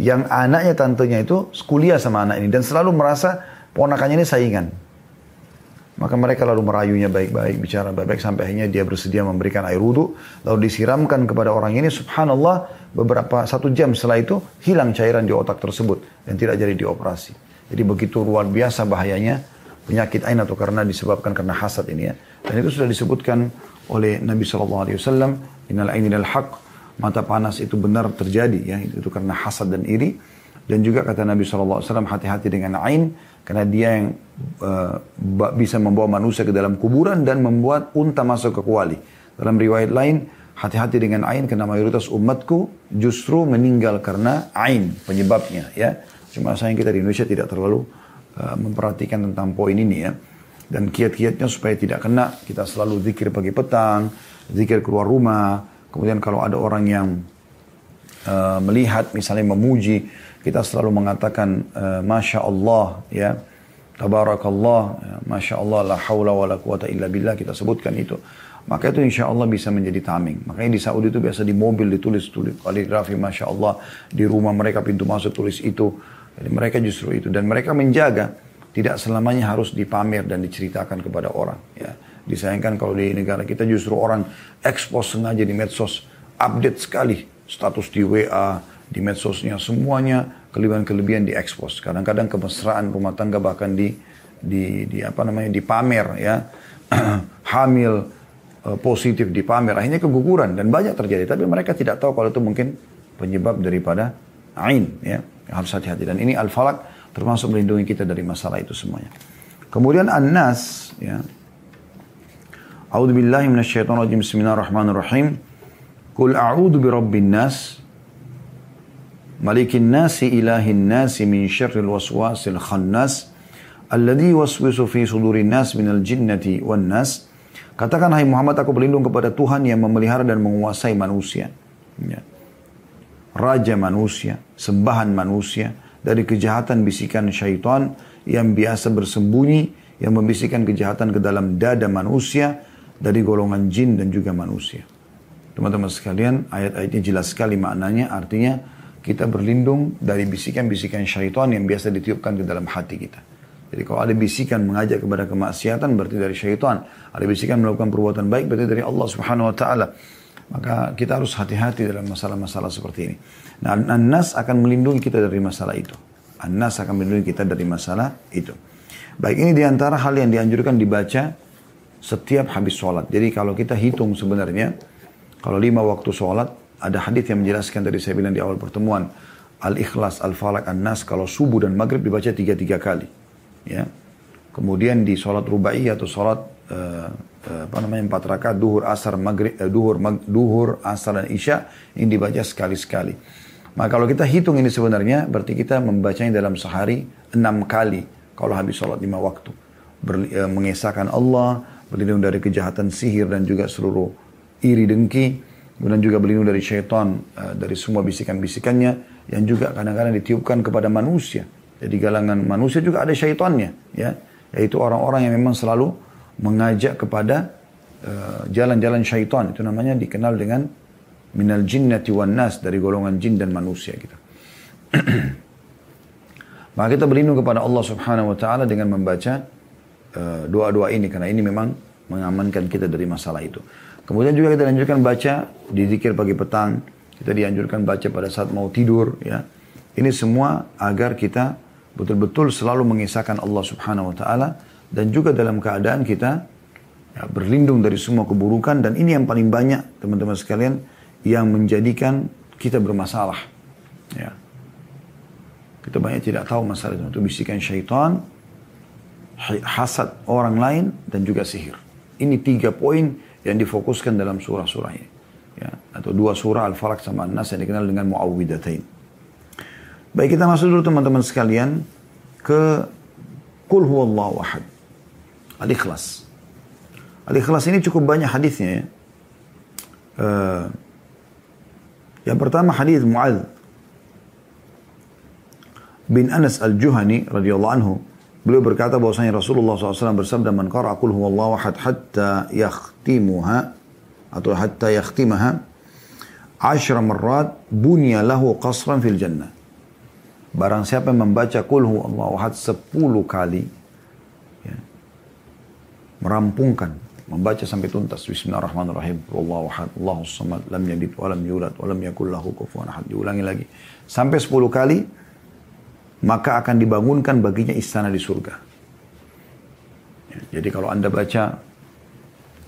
yang 0.00 0.24
anaknya 0.26 0.72
tantenya 0.72 1.20
itu 1.20 1.52
kuliah 1.68 2.00
sama 2.00 2.24
anak 2.24 2.40
ini 2.40 2.48
dan 2.48 2.64
selalu 2.64 2.96
merasa 2.96 3.44
ponakannya 3.76 4.24
ini 4.24 4.26
saingan. 4.26 4.66
Maka 5.94 6.18
mereka 6.18 6.42
lalu 6.42 6.66
merayunya 6.66 7.06
baik-baik, 7.06 7.62
bicara 7.62 7.94
baik-baik 7.94 8.18
sampai 8.18 8.50
akhirnya 8.50 8.66
dia 8.66 8.82
bersedia 8.82 9.22
memberikan 9.22 9.62
air 9.62 9.78
wudhu, 9.78 10.18
lalu 10.42 10.66
disiramkan 10.66 11.22
kepada 11.22 11.54
orang 11.54 11.78
ini. 11.78 11.86
Subhanallah, 11.86 12.90
beberapa 12.90 13.46
satu 13.46 13.70
jam 13.70 13.94
setelah 13.94 14.18
itu 14.18 14.42
hilang 14.66 14.90
cairan 14.90 15.22
di 15.22 15.30
otak 15.30 15.62
tersebut 15.62 16.26
dan 16.26 16.34
tidak 16.34 16.58
jadi 16.58 16.74
dioperasi. 16.74 17.38
Jadi 17.70 17.82
begitu 17.86 18.26
luar 18.26 18.50
biasa 18.50 18.82
bahayanya 18.90 19.46
penyakit 19.86 20.26
ain 20.26 20.42
atau 20.42 20.58
karena 20.58 20.82
disebabkan 20.82 21.30
karena 21.30 21.54
hasad 21.54 21.86
ini 21.86 22.10
ya. 22.10 22.14
Dan 22.42 22.54
itu 22.58 22.74
sudah 22.74 22.90
disebutkan 22.90 23.54
oleh 23.90 24.20
Nabi 24.20 24.44
Shallallahu 24.46 24.82
Alaihi 24.88 24.96
Wasallam, 25.00 25.32
Innal 25.72 25.90
aini 25.92 26.12
haq, 26.12 26.48
mata 27.00 27.24
panas 27.24 27.58
itu 27.58 27.74
benar 27.80 28.12
terjadi 28.12 28.60
ya 28.60 28.76
itu 28.80 29.08
karena 29.08 29.32
hasad 29.32 29.72
dan 29.72 29.82
iri. 29.88 30.16
Dan 30.64 30.80
juga 30.80 31.04
kata 31.04 31.28
Nabi 31.28 31.44
SAW, 31.44 31.84
hati-hati 31.84 32.48
dengan 32.48 32.80
ain, 32.80 33.12
karena 33.44 33.68
dia 33.68 34.00
yang 34.00 34.16
uh, 34.64 34.96
bisa 35.52 35.76
membawa 35.76 36.16
manusia 36.16 36.40
ke 36.40 36.56
dalam 36.56 36.80
kuburan 36.80 37.20
dan 37.20 37.44
membuat 37.44 37.92
unta 37.92 38.24
masuk 38.24 38.56
ke 38.56 38.62
kuali. 38.64 38.96
Dalam 39.36 39.60
riwayat 39.60 39.92
lain, 39.92 40.24
hati-hati 40.56 40.96
dengan 40.96 41.28
ain 41.28 41.44
karena 41.44 41.68
mayoritas 41.68 42.08
umatku 42.08 42.88
justru 42.96 43.44
meninggal 43.44 44.00
karena 44.00 44.48
ain 44.56 44.96
penyebabnya. 45.04 45.68
ya. 45.76 46.00
Cuma 46.32 46.56
sayang 46.56 46.80
kita 46.80 46.96
di 46.96 47.04
Indonesia 47.04 47.28
tidak 47.28 47.52
terlalu 47.52 47.84
uh, 48.40 48.56
memperhatikan 48.56 49.20
tentang 49.20 49.52
poin 49.52 49.76
ini 49.76 49.96
ya. 50.00 50.16
Dan 50.64 50.88
kiat-kiatnya 50.88 51.46
supaya 51.46 51.76
tidak 51.76 52.02
kena, 52.02 52.34
kita 52.48 52.64
selalu 52.64 53.04
zikir 53.04 53.28
pagi 53.28 53.52
petang, 53.52 54.08
zikir 54.48 54.80
keluar 54.80 55.04
rumah. 55.04 55.60
Kemudian 55.92 56.18
kalau 56.18 56.40
ada 56.40 56.56
orang 56.56 56.84
yang 56.88 57.08
uh, 58.26 58.58
melihat 58.64 59.12
misalnya 59.12 59.52
memuji, 59.52 60.08
kita 60.40 60.64
selalu 60.64 61.04
mengatakan 61.04 61.68
uh, 61.76 62.00
Masya 62.00 62.40
Allah 62.44 62.86
ya. 63.12 63.32
Tabarakallah 63.94 64.82
ya, 64.98 65.16
Masya 65.22 65.54
Allah 65.54 65.94
la 65.94 65.96
hawla 65.96 66.34
wa 66.34 66.50
la 66.50 66.58
quwata 66.58 66.90
illa 66.90 67.06
billah 67.06 67.38
kita 67.38 67.54
sebutkan 67.54 67.94
itu. 67.94 68.18
Maka 68.64 68.90
itu 68.90 69.04
insya 69.04 69.28
Allah 69.28 69.44
bisa 69.44 69.68
menjadi 69.68 70.00
taming. 70.00 70.40
Makanya 70.48 70.70
di 70.72 70.80
Saudi 70.80 71.12
itu 71.12 71.20
biasa 71.20 71.44
di 71.44 71.52
mobil 71.52 71.92
ditulis 71.92 72.32
tulis 72.32 72.56
kaligrafi 72.64 73.12
Masya 73.12 73.44
Allah 73.52 73.76
di 74.08 74.24
rumah 74.24 74.56
mereka 74.56 74.80
pintu 74.80 75.04
masuk 75.04 75.36
tulis 75.36 75.60
itu. 75.60 75.94
Jadi 76.34 76.50
mereka 76.50 76.80
justru 76.80 77.12
itu. 77.12 77.28
Dan 77.28 77.44
mereka 77.46 77.76
menjaga 77.76 78.32
tidak 78.74 78.98
selamanya 78.98 79.54
harus 79.54 79.70
dipamer 79.70 80.26
dan 80.26 80.42
diceritakan 80.42 80.98
kepada 80.98 81.30
orang 81.30 81.58
ya. 81.78 81.94
Disayangkan 82.24 82.80
kalau 82.80 82.96
di 82.96 83.14
negara 83.14 83.46
kita 83.46 83.62
justru 83.68 83.94
orang 83.94 84.26
ekspos 84.64 85.14
sengaja 85.14 85.44
di 85.46 85.54
medsos 85.54 86.08
update 86.40 86.78
sekali 86.82 87.22
status 87.44 87.92
di 87.92 88.02
WA 88.02 88.58
di 88.88 89.00
medsosnya 89.04 89.60
semuanya 89.60 90.48
kelebihan-kelebihan 90.50 91.28
diekspos. 91.28 91.78
Kadang-kadang 91.84 92.26
kemesraan 92.26 92.90
rumah 92.90 93.12
tangga 93.12 93.38
bahkan 93.38 93.76
di 93.76 93.94
di, 94.40 94.84
di 94.88 94.98
apa 95.00 95.24
namanya 95.24 95.52
dipamer 95.52 96.06
ya. 96.20 96.34
Hamil 97.54 97.94
uh, 98.64 98.78
positif 98.80 99.28
dipamer 99.30 99.76
akhirnya 99.76 100.00
keguguran 100.00 100.56
dan 100.56 100.72
banyak 100.72 100.96
terjadi. 100.96 101.28
Tapi 101.28 101.44
mereka 101.44 101.76
tidak 101.76 102.00
tahu 102.00 102.16
kalau 102.16 102.28
itu 102.32 102.40
mungkin 102.40 102.74
penyebab 103.20 103.60
daripada 103.60 104.16
ain 104.56 104.96
ya. 105.04 105.20
Harus 105.52 105.70
hati-hati. 105.76 106.08
Dan 106.08 106.16
ini 106.22 106.32
al-falak 106.32 106.93
termasuk 107.14 107.54
melindungi 107.54 107.86
kita 107.86 108.02
dari 108.02 108.26
masalah 108.26 108.58
itu 108.58 108.74
semuanya. 108.74 109.08
Kemudian 109.70 110.10
an-nas 110.10 110.92
ya. 110.98 111.22
Minasyaitonir 112.94 114.06
rajim 114.06 114.22
bismillahirrahmanirrahim. 114.22 115.38
Qul 116.14 116.38
a'udzu 116.38 116.78
birabbin 116.78 117.30
nas. 117.30 117.82
Malikin 119.42 119.90
nasi 119.90 120.30
ilahin 120.30 120.86
nasi 120.86 121.26
min 121.26 121.50
syarril 121.50 121.90
waswasil 121.90 122.58
khannas. 122.58 123.34
Alladhi 123.90 124.30
waswisu 124.30 124.86
fi 124.86 125.02
sudurin 125.06 125.50
nas 125.50 125.74
minal 125.74 126.02
jinnati 126.06 126.62
wan 126.62 126.86
nas. 126.86 127.26
Katakan 127.74 128.14
hai 128.14 128.22
Muhammad 128.22 128.54
aku 128.62 128.70
berlindung 128.70 129.02
kepada 129.02 129.34
Tuhan 129.34 129.66
yang 129.66 129.82
memelihara 129.82 130.22
dan 130.22 130.38
menguasai 130.38 130.94
manusia. 130.94 131.50
Ya. 131.98 132.22
raja 133.34 133.74
manusia 133.74 134.38
sembahan 134.54 135.10
manusia 135.10 135.74
dari 136.04 136.28
kejahatan 136.28 136.84
bisikan 136.84 137.32
syaitan 137.32 137.96
yang 138.28 138.52
biasa 138.52 138.92
bersembunyi 138.92 139.82
yang 140.04 140.12
membisikkan 140.12 140.68
kejahatan 140.68 141.16
ke 141.16 141.18
dalam 141.18 141.56
dada 141.56 141.88
manusia 141.88 142.60
dari 143.00 143.24
golongan 143.24 143.72
jin 143.72 143.96
dan 143.96 144.12
juga 144.12 144.36
manusia. 144.36 144.84
Teman-teman 145.54 145.88
sekalian, 145.88 146.50
ayat-ayatnya 146.50 147.00
jelas 147.00 147.30
sekali 147.30 147.54
maknanya, 147.54 148.10
artinya 148.10 148.58
kita 149.00 149.30
berlindung 149.30 149.96
dari 150.02 150.26
bisikan-bisikan 150.26 151.06
syaitan 151.06 151.52
yang 151.54 151.64
biasa 151.64 151.94
ditiupkan 151.94 152.36
ke 152.36 152.44
dalam 152.44 152.66
hati 152.66 152.96
kita. 153.00 153.20
Jadi 153.74 153.82
kalau 153.82 154.00
ada 154.06 154.14
bisikan 154.14 154.62
mengajak 154.66 155.02
kepada 155.02 155.26
kemaksiatan 155.26 155.98
berarti 155.98 156.16
dari 156.18 156.34
syaitan. 156.36 156.86
Ada 157.10 157.24
bisikan 157.26 157.58
melakukan 157.58 157.90
perbuatan 157.90 158.30
baik 158.30 158.46
berarti 158.46 158.66
dari 158.70 158.82
Allah 158.86 159.06
subhanahu 159.10 159.50
wa 159.50 159.54
ta'ala. 159.54 159.86
Maka 160.52 160.92
kita 160.92 161.16
harus 161.16 161.32
hati-hati 161.36 161.88
dalam 161.88 162.04
masalah-masalah 162.04 162.68
seperti 162.68 163.00
ini. 163.08 163.16
Nah, 163.64 163.76
An-Nas 163.76 164.36
akan 164.36 164.60
melindungi 164.60 165.00
kita 165.00 165.22
dari 165.22 165.40
masalah 165.40 165.72
itu. 165.72 165.96
An-Nas 166.40 166.80
akan 166.84 167.00
melindungi 167.00 167.32
kita 167.32 167.48
dari 167.48 167.64
masalah 167.64 168.12
itu. 168.34 168.52
Baik 169.16 169.40
ini 169.40 169.52
di 169.56 169.64
antara 169.64 169.96
hal 169.96 170.14
yang 170.18 170.28
dianjurkan 170.28 170.76
dibaca 170.76 171.32
setiap 172.04 172.52
habis 172.52 172.76
sholat. 172.76 173.08
Jadi 173.08 173.32
kalau 173.32 173.56
kita 173.56 173.72
hitung 173.72 174.12
sebenarnya, 174.12 174.76
kalau 175.40 175.56
lima 175.56 175.80
waktu 175.80 176.12
sholat, 176.12 176.52
ada 176.84 176.98
hadis 177.00 177.24
yang 177.32 177.40
menjelaskan 177.40 177.80
dari 177.80 177.96
saya 177.96 178.12
bilang 178.18 178.36
di 178.36 178.44
awal 178.44 178.60
pertemuan 178.60 179.08
Al-Ikhlas, 179.64 180.20
Al-Falak, 180.20 180.68
An-Nas 180.68 181.08
kalau 181.08 181.24
subuh 181.24 181.64
dan 181.64 181.72
maghrib 181.72 182.04
dibaca 182.04 182.28
tiga-tiga 182.28 182.76
kali. 182.76 183.08
Ya. 183.64 183.88
Kemudian 184.52 185.08
di 185.08 185.16
sholat 185.16 185.48
rubai 185.48 185.88
atau 185.88 186.04
sholat 186.04 186.38
uh, 186.68 187.08
apa 187.48 187.76
namanya 187.84 188.08
empat 188.08 188.22
rakaat 188.24 188.56
duhur 188.56 188.88
asar 188.88 189.14
maghrib 189.20 189.56
uh, 189.60 189.68
duhur 189.68 189.96
mag, 190.00 190.20
duhur 190.24 190.80
asar 190.84 191.22
dan 191.22 191.26
isya 191.28 191.68
ini 191.96 192.16
dibaca 192.16 192.40
sekali-sekali. 192.40 193.14
Maka 193.74 193.88
kalau 193.98 194.06
kita 194.06 194.22
hitung 194.22 194.56
ini 194.56 194.70
sebenarnya 194.70 195.26
berarti 195.26 195.58
kita 195.58 195.82
membacanya 195.82 196.38
dalam 196.38 196.54
sehari 196.54 197.04
enam 197.34 197.66
kali 197.66 198.06
kalau 198.38 198.54
habis 198.54 198.78
sholat 198.78 199.02
lima 199.02 199.18
waktu. 199.18 199.50
Ber, 200.04 200.24
uh, 200.24 200.50
mengesahkan 200.50 201.10
Allah, 201.10 201.64
berlindung 201.88 202.22
dari 202.22 202.38
kejahatan 202.38 202.92
sihir 202.92 203.28
dan 203.28 203.42
juga 203.48 203.66
seluruh 203.66 204.12
iri 204.64 204.88
dengki 204.88 205.54
Kemudian 205.74 206.00
juga 206.06 206.22
berlindung 206.22 206.46
dari 206.46 206.62
syaitan, 206.62 207.18
uh, 207.34 207.54
dari 207.58 207.74
semua 207.74 208.06
bisikan-bisikannya 208.06 208.92
yang 209.34 209.42
juga 209.42 209.74
kadang-kadang 209.74 210.14
ditiupkan 210.14 210.62
kepada 210.62 210.86
manusia. 210.86 211.42
Jadi 211.82 211.96
galangan 211.98 212.38
manusia 212.38 212.78
juga 212.78 213.02
ada 213.02 213.10
syaitannya, 213.10 213.74
ya, 213.98 214.14
yaitu 214.54 214.78
orang-orang 214.78 215.26
yang 215.26 215.34
memang 215.34 215.58
selalu 215.58 215.90
mengajak 216.42 216.98
kepada 216.98 217.54
eh, 218.02 218.42
jalan-jalan 218.50 219.02
uh, 219.02 219.06
syaitan. 219.06 219.54
Itu 219.54 219.62
namanya 219.62 219.94
dikenal 219.94 220.34
dengan 220.34 220.66
minal 221.34 221.62
jinnati 221.66 222.10
wan 222.14 222.34
nas 222.34 222.62
dari 222.62 222.78
golongan 222.78 223.18
jin 223.18 223.38
dan 223.38 223.50
manusia 223.50 223.94
kita. 223.94 224.16
Maka 226.74 226.88
kita 226.98 227.06
berlindung 227.06 227.38
kepada 227.38 227.62
Allah 227.62 227.84
Subhanahu 227.86 228.34
wa 228.34 228.36
taala 228.38 228.64
dengan 228.66 228.90
membaca 228.98 229.46
eh, 230.14 230.42
doa-doa 230.50 230.90
uh, 230.90 230.94
ini 230.94 231.06
karena 231.06 231.30
ini 231.30 231.42
memang 231.42 231.70
mengamankan 232.10 232.66
kita 232.66 232.90
dari 232.90 233.06
masalah 233.06 233.42
itu. 233.42 233.62
Kemudian 234.04 234.36
juga 234.36 234.52
kita 234.58 234.68
dianjurkan 234.68 234.98
baca 235.00 235.34
di 235.70 235.82
zikir 235.88 236.12
pagi 236.12 236.34
petang. 236.36 236.82
Kita 237.14 237.30
dianjurkan 237.30 237.86
baca 237.86 238.06
pada 238.10 238.28
saat 238.28 238.50
mau 238.50 238.68
tidur. 238.68 239.16
ya. 239.22 239.40
Ini 239.94 240.10
semua 240.10 240.66
agar 240.76 241.14
kita 241.14 241.56
betul-betul 241.94 242.50
selalu 242.50 242.82
mengisahkan 242.84 243.38
Allah 243.38 243.64
subhanahu 243.64 244.10
wa 244.12 244.16
ta'ala. 244.18 244.48
Dan 244.94 245.10
juga 245.10 245.34
dalam 245.34 245.58
keadaan 245.58 246.06
kita 246.06 246.46
ya, 247.18 247.26
berlindung 247.26 247.82
dari 247.82 247.98
semua 247.98 248.22
keburukan. 248.22 248.78
Dan 248.78 248.94
ini 248.94 249.18
yang 249.18 249.26
paling 249.26 249.50
banyak 249.50 249.98
teman-teman 249.98 250.38
sekalian 250.38 250.78
yang 251.26 251.50
menjadikan 251.50 252.30
kita 252.62 252.78
bermasalah. 252.78 253.42
Ya. 254.14 254.30
Kita 255.82 255.98
banyak 255.98 256.22
tidak 256.22 256.46
tahu 256.46 256.62
masalah 256.62 256.94
itu. 256.94 257.18
Bisikan 257.18 257.58
syaitan, 257.58 258.22
hasad 259.66 260.14
orang 260.30 260.56
lain, 260.62 260.84
dan 261.10 261.26
juga 261.26 261.42
sihir. 261.42 261.74
Ini 262.22 262.38
tiga 262.40 262.70
poin 262.70 263.18
yang 263.42 263.58
difokuskan 263.58 264.14
dalam 264.14 264.38
surah-surah 264.38 264.92
ini. 264.94 265.08
Ya, 265.54 265.70
atau 265.94 266.10
dua 266.10 266.34
surah 266.34 266.66
Al-Falaq 266.70 267.02
sama 267.02 267.26
An-Nas 267.26 267.50
yang 267.54 267.62
dikenal 267.62 267.86
dengan 267.86 268.10
Muawwidatain. 268.10 268.82
Baik 270.14 270.38
kita 270.38 270.46
masuk 270.46 270.70
dulu 270.70 270.82
teman-teman 270.82 271.22
sekalian 271.22 271.82
ke 272.42 272.86
Qul 273.66 273.82
huwallahu 273.86 274.42
ahad. 274.42 274.62
Al-Ikhlas. 275.58 276.26
Al-Ikhlas 277.24 277.64
ini 277.70 277.78
cukup 277.80 278.04
banyak 278.04 278.28
hadisnya 278.28 278.68
ya. 278.68 278.82
Uh, 280.14 280.64
yang 282.24 282.38
pertama 282.38 282.70
hadis 282.70 283.02
Mu'adz 283.02 283.44
bin 286.06 286.28
Anas 286.30 286.60
al-Juhani 286.60 287.26
radhiyallahu 287.26 287.72
anhu 287.74 287.92
beliau 288.44 288.60
berkata 288.60 289.00
bahwasanya 289.00 289.34
Rasulullah 289.34 289.74
SAW 289.74 290.20
bersabda 290.20 290.52
man 290.52 290.68
qara'a 290.68 291.00
qul 291.00 291.10
huwallahu 291.10 291.56
ahad 291.56 291.76
hatta 291.80 292.46
yakhtimuha 292.52 293.74
atau 294.30 294.50
hatta 294.52 294.92
yakhtimaha 294.92 295.64
ashra 296.60 297.00
marrat 297.00 297.56
bunya 297.72 298.20
lahu 298.20 298.56
qasran 298.60 299.00
fil 299.00 299.16
jannah 299.16 299.52
barang 300.54 300.84
siapa 300.86 301.10
yang 301.10 301.28
membaca 301.28 301.60
qul 301.66 301.88
huwallahu 301.88 302.36
ahad 302.38 302.54
10 302.54 302.78
kali 303.26 303.64
merampungkan 306.24 306.96
membaca 307.28 307.68
sampai 307.68 307.92
tuntas. 307.92 308.24
Bismillahirrahmanirrahim. 308.24 309.28
Wallahu 309.28 309.68
ahad. 309.68 309.92
Allahus 309.92 310.32
samad. 310.32 310.64
Lam 310.72 310.82
yalid 310.88 311.12
wa 311.20 311.28
lam 311.28 311.40
yulad 311.44 311.76
wa 311.76 311.84
lam 311.84 312.00
yakul 312.00 312.32
lahu 312.32 312.56
kufuwan 312.56 312.88
ahad. 312.88 313.04
Diulangi 313.04 313.44
lagi. 313.44 313.64
Sampai 314.08 314.40
10 314.40 314.48
kali 314.72 314.98
maka 316.24 316.64
akan 316.64 316.80
dibangunkan 316.80 317.44
baginya 317.44 317.76
istana 317.76 318.08
di 318.08 318.16
surga. 318.16 318.56
Ya, 320.32 320.40
jadi 320.58 320.68
kalau 320.72 320.88
anda 320.88 321.12
baca 321.12 321.60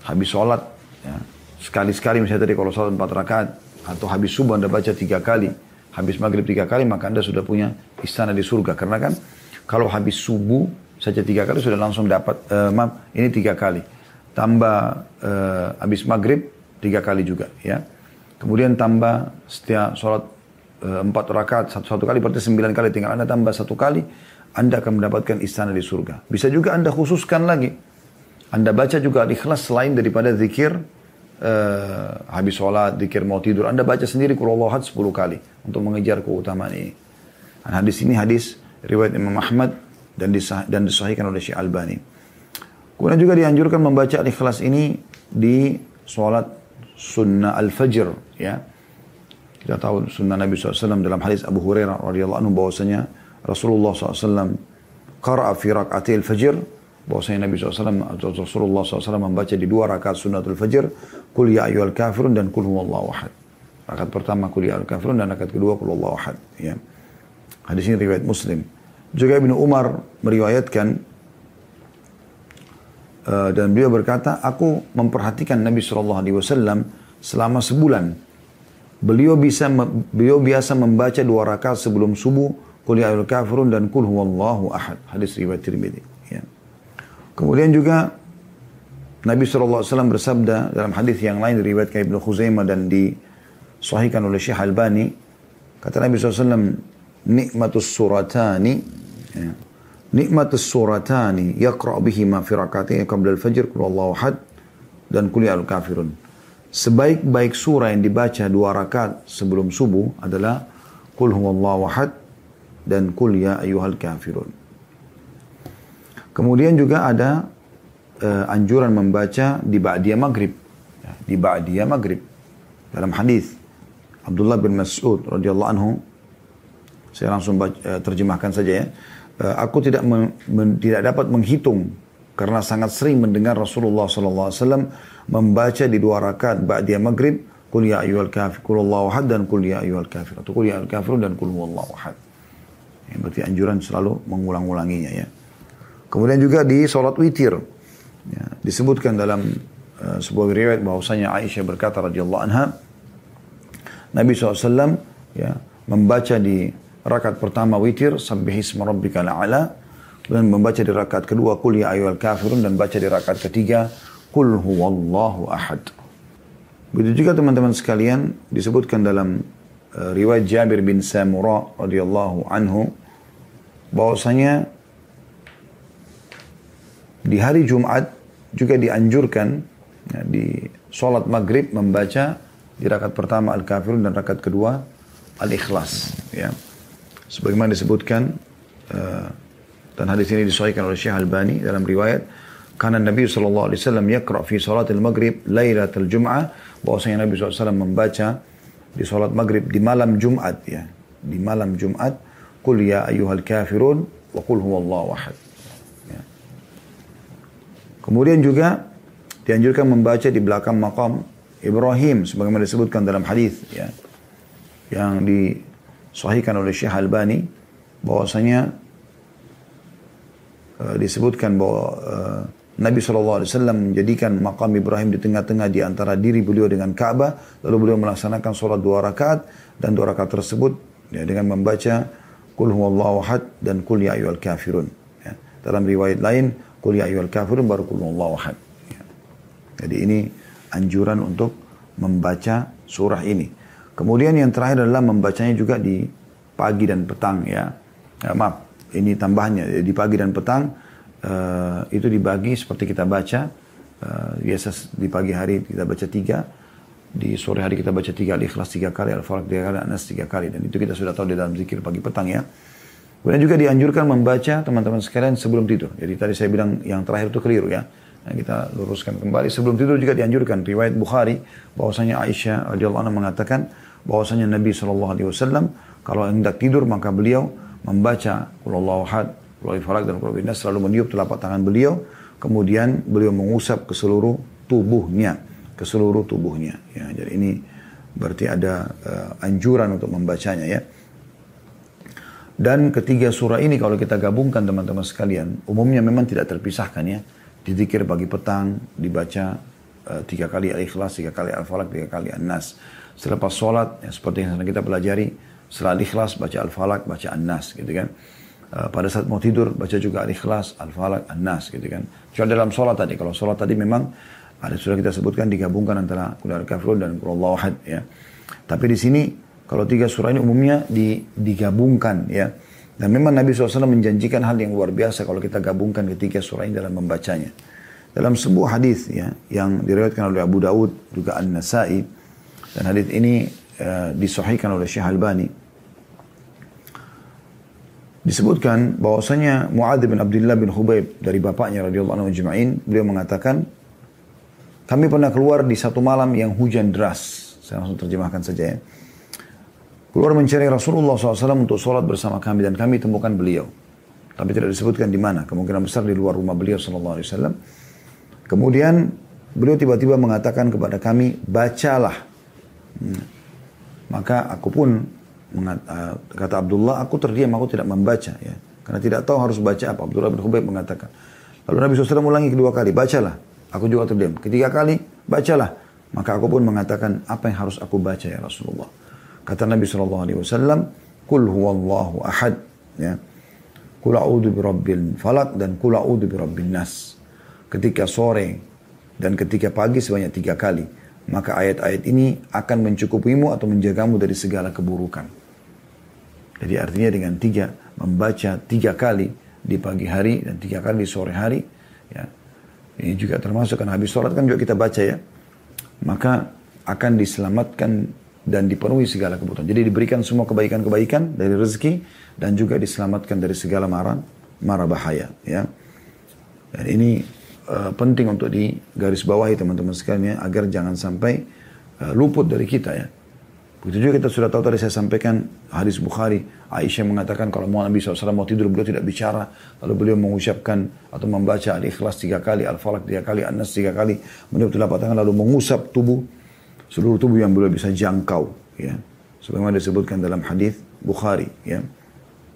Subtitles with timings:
[0.05, 0.61] habis sholat
[1.01, 1.17] ya,
[1.57, 3.47] sekali-sekali misalnya tadi kalau sholat empat rakaat
[3.89, 5.49] atau habis subuh anda baca tiga kali
[5.97, 7.73] habis maghrib tiga kali maka anda sudah punya
[8.05, 8.77] istana di surga.
[8.77, 9.13] Karena kan
[9.65, 10.69] kalau habis subuh
[11.07, 13.79] saja tiga kali sudah langsung dapat uh, maaf ini tiga kali
[14.35, 16.51] tambah uh, habis maghrib
[16.83, 17.79] tiga kali juga ya.
[18.37, 20.27] Kemudian tambah setiap sholat
[20.83, 24.03] uh, empat rakaat satu satu kali berarti sembilan kali tinggal anda tambah satu kali
[24.53, 26.27] anda akan mendapatkan istana di surga.
[26.27, 27.71] Bisa juga anda khususkan lagi.
[28.47, 33.67] Anda baca juga ikhlas selain daripada zikir uh, habis sholat, zikir mau tidur.
[33.67, 36.91] Anda baca sendiri kurullahat sepuluh kali untuk mengejar keutamaan ini.
[37.63, 39.86] Dan hadis ini hadis riwayat Imam Ahmad
[40.17, 41.95] dan disah dan disahihkan oleh Syekh Albani.
[42.97, 44.97] Kemudian juga dianjurkan membaca al-ikhlas ini
[45.29, 45.77] di
[46.09, 46.49] sholat
[46.97, 48.09] sunnah al-fajr.
[48.41, 48.57] Ya.
[49.61, 53.05] Kita tahu sunnah Nabi SAW dalam hadis Abu Hurairah radhiyallahu anhu bahwasanya
[53.45, 54.57] Rasulullah SAW
[55.21, 56.57] qara'a fi rak'ati al-fajr
[57.05, 60.91] bahwasanya Nabi SAW atau Rasulullah SAW membaca di dua rakaat sunnatul fajr
[61.31, 63.31] kul ya ayyuhal kafirun dan kul huwallahu ahad.
[63.87, 66.35] Rakaat pertama kul ya ayyuhal kafirun dan rakaat kedua kul huwallahu ahad.
[66.57, 66.73] Ya.
[67.63, 68.65] Hadis ini riwayat Muslim.
[69.15, 71.07] Juga Ibnu Umar meriwayatkan
[73.27, 76.87] Eh, dan beliau berkata, aku memperhatikan Nabi Shallallahu Alaihi Wasallam
[77.19, 78.15] selama sebulan.
[79.03, 79.67] Beliau bisa
[80.15, 82.55] beliau biasa membaca dua rakaat sebelum subuh,
[82.87, 84.95] Qul ya kafirun dan Qul huwallahu ahad.
[85.11, 85.99] Hadis riwayat Tirmidzi.
[86.31, 86.39] Ya.
[87.35, 88.15] Kemudian juga
[89.27, 95.11] Nabi SAW bersabda dalam hadis yang lain diriwayatkan Ibnu Khuzaimah dan disahihkan oleh Syekh Albani.
[95.83, 96.79] Kata Nabi SAW,
[97.27, 98.73] nikmatus suratani.
[99.35, 99.67] Ya
[100.07, 104.39] Nikmat suratani yaqra' bihima fi rak'atayn qabla al-fajr qul Allahu
[105.11, 106.15] dan qul ya al-kafirun.
[106.71, 110.63] Sebaik-baik surah yang dibaca dua rakaat sebelum subuh adalah
[111.19, 112.15] qul huwallahu ahad
[112.87, 114.47] dan qul ya ayyuhal kafirun.
[116.31, 117.51] Kemudian juga ada
[118.23, 120.55] uh, anjuran membaca di ba'diyah maghrib.
[121.03, 122.23] Ya, di ba'diyah maghrib.
[122.95, 123.59] Dalam hadis
[124.23, 125.89] Abdullah bin Mas'ud radhiyallahu anhu
[127.17, 128.85] saya langsung baca, uh, terjemahkan saja ya.
[129.37, 130.01] Eh, aku tidak
[130.81, 131.93] tidak dapat menghitung
[132.33, 134.89] karena sangat sering mendengar Rasulullah SAW
[135.29, 139.67] membaca di dua rakaat ba'diyah maghrib Qul ya ayyuhal kafir, Qul Allahu ahad dan Qul
[139.67, 140.39] ya ayyuhal kafir.
[140.39, 142.15] Atau Qul ya ayyuhal kafirun dan Qul huwallahu ahad.
[143.11, 145.27] Yang berarti anjuran selalu mengulang-ulanginya ya.
[146.07, 147.59] Kemudian juga di sholat witir.
[148.31, 149.43] Ya, disebutkan dalam
[149.99, 152.75] uh, sebuah riwayat bahwasanya Aisyah berkata radhiyallahu anha
[154.15, 154.99] Nabi SAW
[155.35, 155.59] ya,
[155.91, 156.71] membaca di
[157.07, 159.79] Rakaat pertama witir, sabbihisma rabbika la'ala.
[160.27, 162.59] Dan membaca di rakaat kedua, kul ya ayyuhal kafirun.
[162.59, 163.87] Dan baca di rakaat ketiga,
[164.35, 165.79] kul huwallahu ahad.
[166.91, 169.39] Begitu juga teman-teman sekalian, disebutkan dalam
[169.95, 172.91] uh, riwayat Jabir bin Samura radhiyallahu anhu,
[173.95, 174.67] bahwasanya
[177.23, 178.11] di hari Jumat
[178.51, 179.63] juga dianjurkan
[180.11, 180.59] ya, di
[180.91, 182.35] sholat maghrib membaca
[182.75, 184.83] di rakaat pertama Al-Kafirun dan rakaat kedua
[185.39, 186.11] Al-Ikhlas.
[186.35, 186.51] Ya
[187.27, 188.35] sebagaimana disebutkan
[188.91, 189.27] uh,
[189.97, 192.21] dan hadis ini disahihkan oleh Syekh Albani dalam riwayat
[192.77, 196.53] karena Nabi sallallahu alaihi fi salatil maghrib lailatul jum'ah.
[196.85, 198.37] Bahwasanya Nabi SAW membaca
[198.93, 200.85] di salat maghrib di malam Jumat ya.
[201.25, 202.13] Di malam Jumat
[202.61, 205.35] qul ya ayyuhal kafirun wa qul huwallahu ahad.
[206.05, 206.21] Ya.
[208.05, 208.85] kemudian juga
[209.43, 211.25] dianjurkan membaca di belakang makam
[211.65, 213.89] Ibrahim sebagaimana disebutkan dalam hadis ya
[214.93, 215.66] yang di
[216.17, 217.45] sahihkan oleh Syekh Albani
[218.01, 218.73] bahwasanya
[220.81, 222.41] uh, disebutkan bahwa uh,
[222.77, 223.41] Nabi SAW
[223.73, 227.61] menjadikan makam Ibrahim di tengah-tengah di antara diri beliau dengan Ka'bah.
[227.65, 229.49] Lalu beliau melaksanakan sholat dua rakaat.
[229.81, 230.77] Dan dua rakaat tersebut
[231.09, 232.05] ya, dengan membaca
[232.57, 234.89] Kul huwallahu ahad dan Kul ya kafirun.
[235.25, 235.33] Ya.
[235.65, 238.57] Dalam riwayat lain, Kul ya kafirun baru Kul huwallahu ahad.
[238.93, 239.01] Ya.
[239.81, 240.17] Jadi ini
[240.69, 241.57] anjuran untuk
[241.97, 243.49] membaca surah ini.
[243.97, 246.05] Kemudian yang terakhir adalah membacanya juga di
[246.53, 247.65] pagi dan petang ya.
[248.21, 248.61] ya maaf,
[248.93, 250.69] ini tambahannya di pagi dan petang
[251.25, 253.49] uh, itu dibagi seperti kita baca
[254.05, 256.45] uh, biasa di pagi hari kita baca tiga,
[257.09, 260.53] di sore hari kita baca tiga al-ikhlas tiga kali, al-falaq tiga kali, anas tiga kali
[260.53, 262.45] dan itu kita sudah tahu di dalam zikir pagi petang ya.
[263.25, 265.89] Kemudian juga dianjurkan membaca teman-teman sekalian sebelum tidur.
[265.97, 267.81] Jadi tadi saya bilang yang terakhir itu keliru ya.
[268.23, 269.49] Nah, kita luruskan kembali.
[269.49, 271.41] Sebelum tidur juga dianjurkan riwayat Bukhari
[271.73, 273.59] bahwasanya Aisyah radhiyallahu anha mengatakan
[274.07, 275.75] bahwasanya Nabi Shallallahu alaihi wasallam
[276.07, 277.51] kalau hendak tidur maka beliau
[277.83, 282.05] membaca Qul falak dan nas selalu meniup telapak tangan beliau,
[282.37, 284.37] kemudian beliau mengusap ke seluruh
[284.69, 285.41] tubuhnya,
[285.73, 286.77] ke seluruh tubuhnya.
[286.93, 287.51] Ya, jadi ini
[288.13, 290.81] berarti ada uh, anjuran untuk membacanya ya.
[292.57, 297.19] Dan ketiga surah ini kalau kita gabungkan teman-teman sekalian, umumnya memang tidak terpisahkan ya.
[297.65, 299.57] Dizikir pagi petang, dibaca
[300.05, 302.77] uh, tiga kali al-ikhlas, tiga kali al-falak, tiga kali an-nas.
[303.17, 305.33] Selepas sholat, ya, seperti yang kita pelajari,
[305.67, 308.07] setelah al-ikhlas, baca al-falak, baca an-nas gitu kan.
[308.67, 312.05] Uh, pada saat mau tidur, baca juga al-ikhlas, al-falak, an-nas gitu kan.
[312.31, 314.05] Cuma dalam sholat tadi, kalau sholat tadi memang
[314.57, 318.01] ada sudah kita sebutkan digabungkan antara kuliah kafirun dan kuliah ahad ya.
[318.65, 319.21] Tapi di sini
[319.69, 322.49] kalau tiga surah ini umumnya di, digabungkan ya.
[322.97, 326.81] Dan memang Nabi SAW menjanjikan hal yang luar biasa kalau kita gabungkan ketiga surah ini
[326.81, 327.53] dalam membacanya.
[328.09, 332.01] Dalam sebuah hadis ya yang diriwayatkan oleh Abu Daud juga An-Nasai
[332.75, 333.47] dan hadis ini
[333.79, 335.47] uh, disahihkan oleh Syekh Albani.
[338.27, 343.63] Disebutkan bahwasanya Muadz bin Abdullah bin Hubaib dari bapaknya radhiyallahu anhu ajma'in beliau mengatakan
[344.83, 347.55] kami pernah keluar di satu malam yang hujan deras.
[347.63, 348.77] Saya langsung terjemahkan saja ya
[350.17, 353.69] keluar mencari Rasulullah SAW untuk sholat bersama kami dan kami temukan beliau.
[354.33, 355.45] Tapi tidak disebutkan di mana.
[355.45, 357.53] Kemungkinan besar di luar rumah beliau SAW.
[358.49, 359.13] Kemudian
[359.53, 362.26] beliau tiba-tiba mengatakan kepada kami, bacalah.
[362.97, 363.23] Hmm.
[364.07, 364.89] Maka aku pun
[365.55, 368.55] uh, kata Abdullah, aku terdiam, aku tidak membaca ya.
[368.87, 370.01] Karena tidak tahu harus baca apa.
[370.07, 371.11] Abdullah bin Khubayb mengatakan.
[371.67, 373.35] Lalu Nabi SAW ulangi kedua kali, bacalah.
[373.75, 374.39] Aku juga terdiam.
[374.39, 374.95] Ketiga kali,
[375.27, 375.75] bacalah.
[376.15, 378.87] Maka aku pun mengatakan, apa yang harus aku baca ya Rasulullah.
[379.43, 380.79] Kata Nabi Wasallam,
[381.27, 382.55] Kul huwallahu ahad.
[382.95, 383.19] Ya.
[383.99, 387.19] Kul a'udhu birabbil falak dan kul a'udhu birabbil nas.
[387.67, 388.63] Ketika sore
[389.19, 390.87] dan ketika pagi sebanyak tiga kali.
[391.27, 395.27] Maka ayat-ayat ini akan mencukupimu atau menjagamu dari segala keburukan.
[396.57, 397.67] Jadi artinya dengan tiga,
[397.99, 399.27] membaca tiga kali
[399.61, 401.59] di pagi hari dan tiga kali di sore hari.
[402.09, 402.23] Ya.
[402.97, 405.19] Ini juga termasuk kan habis sholat kan juga kita baca ya.
[406.07, 406.55] Maka
[406.87, 407.91] akan diselamatkan
[408.47, 409.67] dan dipenuhi segala kebutuhan.
[409.67, 411.99] Jadi diberikan semua kebaikan-kebaikan dari rezeki
[412.39, 414.15] dan juga diselamatkan dari segala mara
[414.63, 415.27] mara bahaya.
[415.43, 415.67] Ya.
[416.71, 417.21] Dan ini
[417.67, 421.43] uh, penting untuk digarisbawahi teman-teman sekalian ya, agar jangan sampai
[422.01, 423.07] uh, luput dari kita ya.
[423.77, 426.43] Begitu juga kita sudah tahu tadi saya sampaikan hadis Bukhari.
[426.67, 429.47] Aisyah mengatakan kalau mau Nabi SAW mau tidur beliau tidak bicara.
[429.79, 434.17] Lalu beliau mengucapkan atau membaca Al-Ikhlas tiga kali, Al-Falak tiga kali, An-Nas tiga kali.
[434.51, 436.19] Meniup telapak tangan lalu mengusap tubuh
[436.87, 438.95] seluruh tubuh yang beliau bisa jangkau ya
[439.43, 441.83] sebagaimana disebutkan dalam hadis Bukhari ya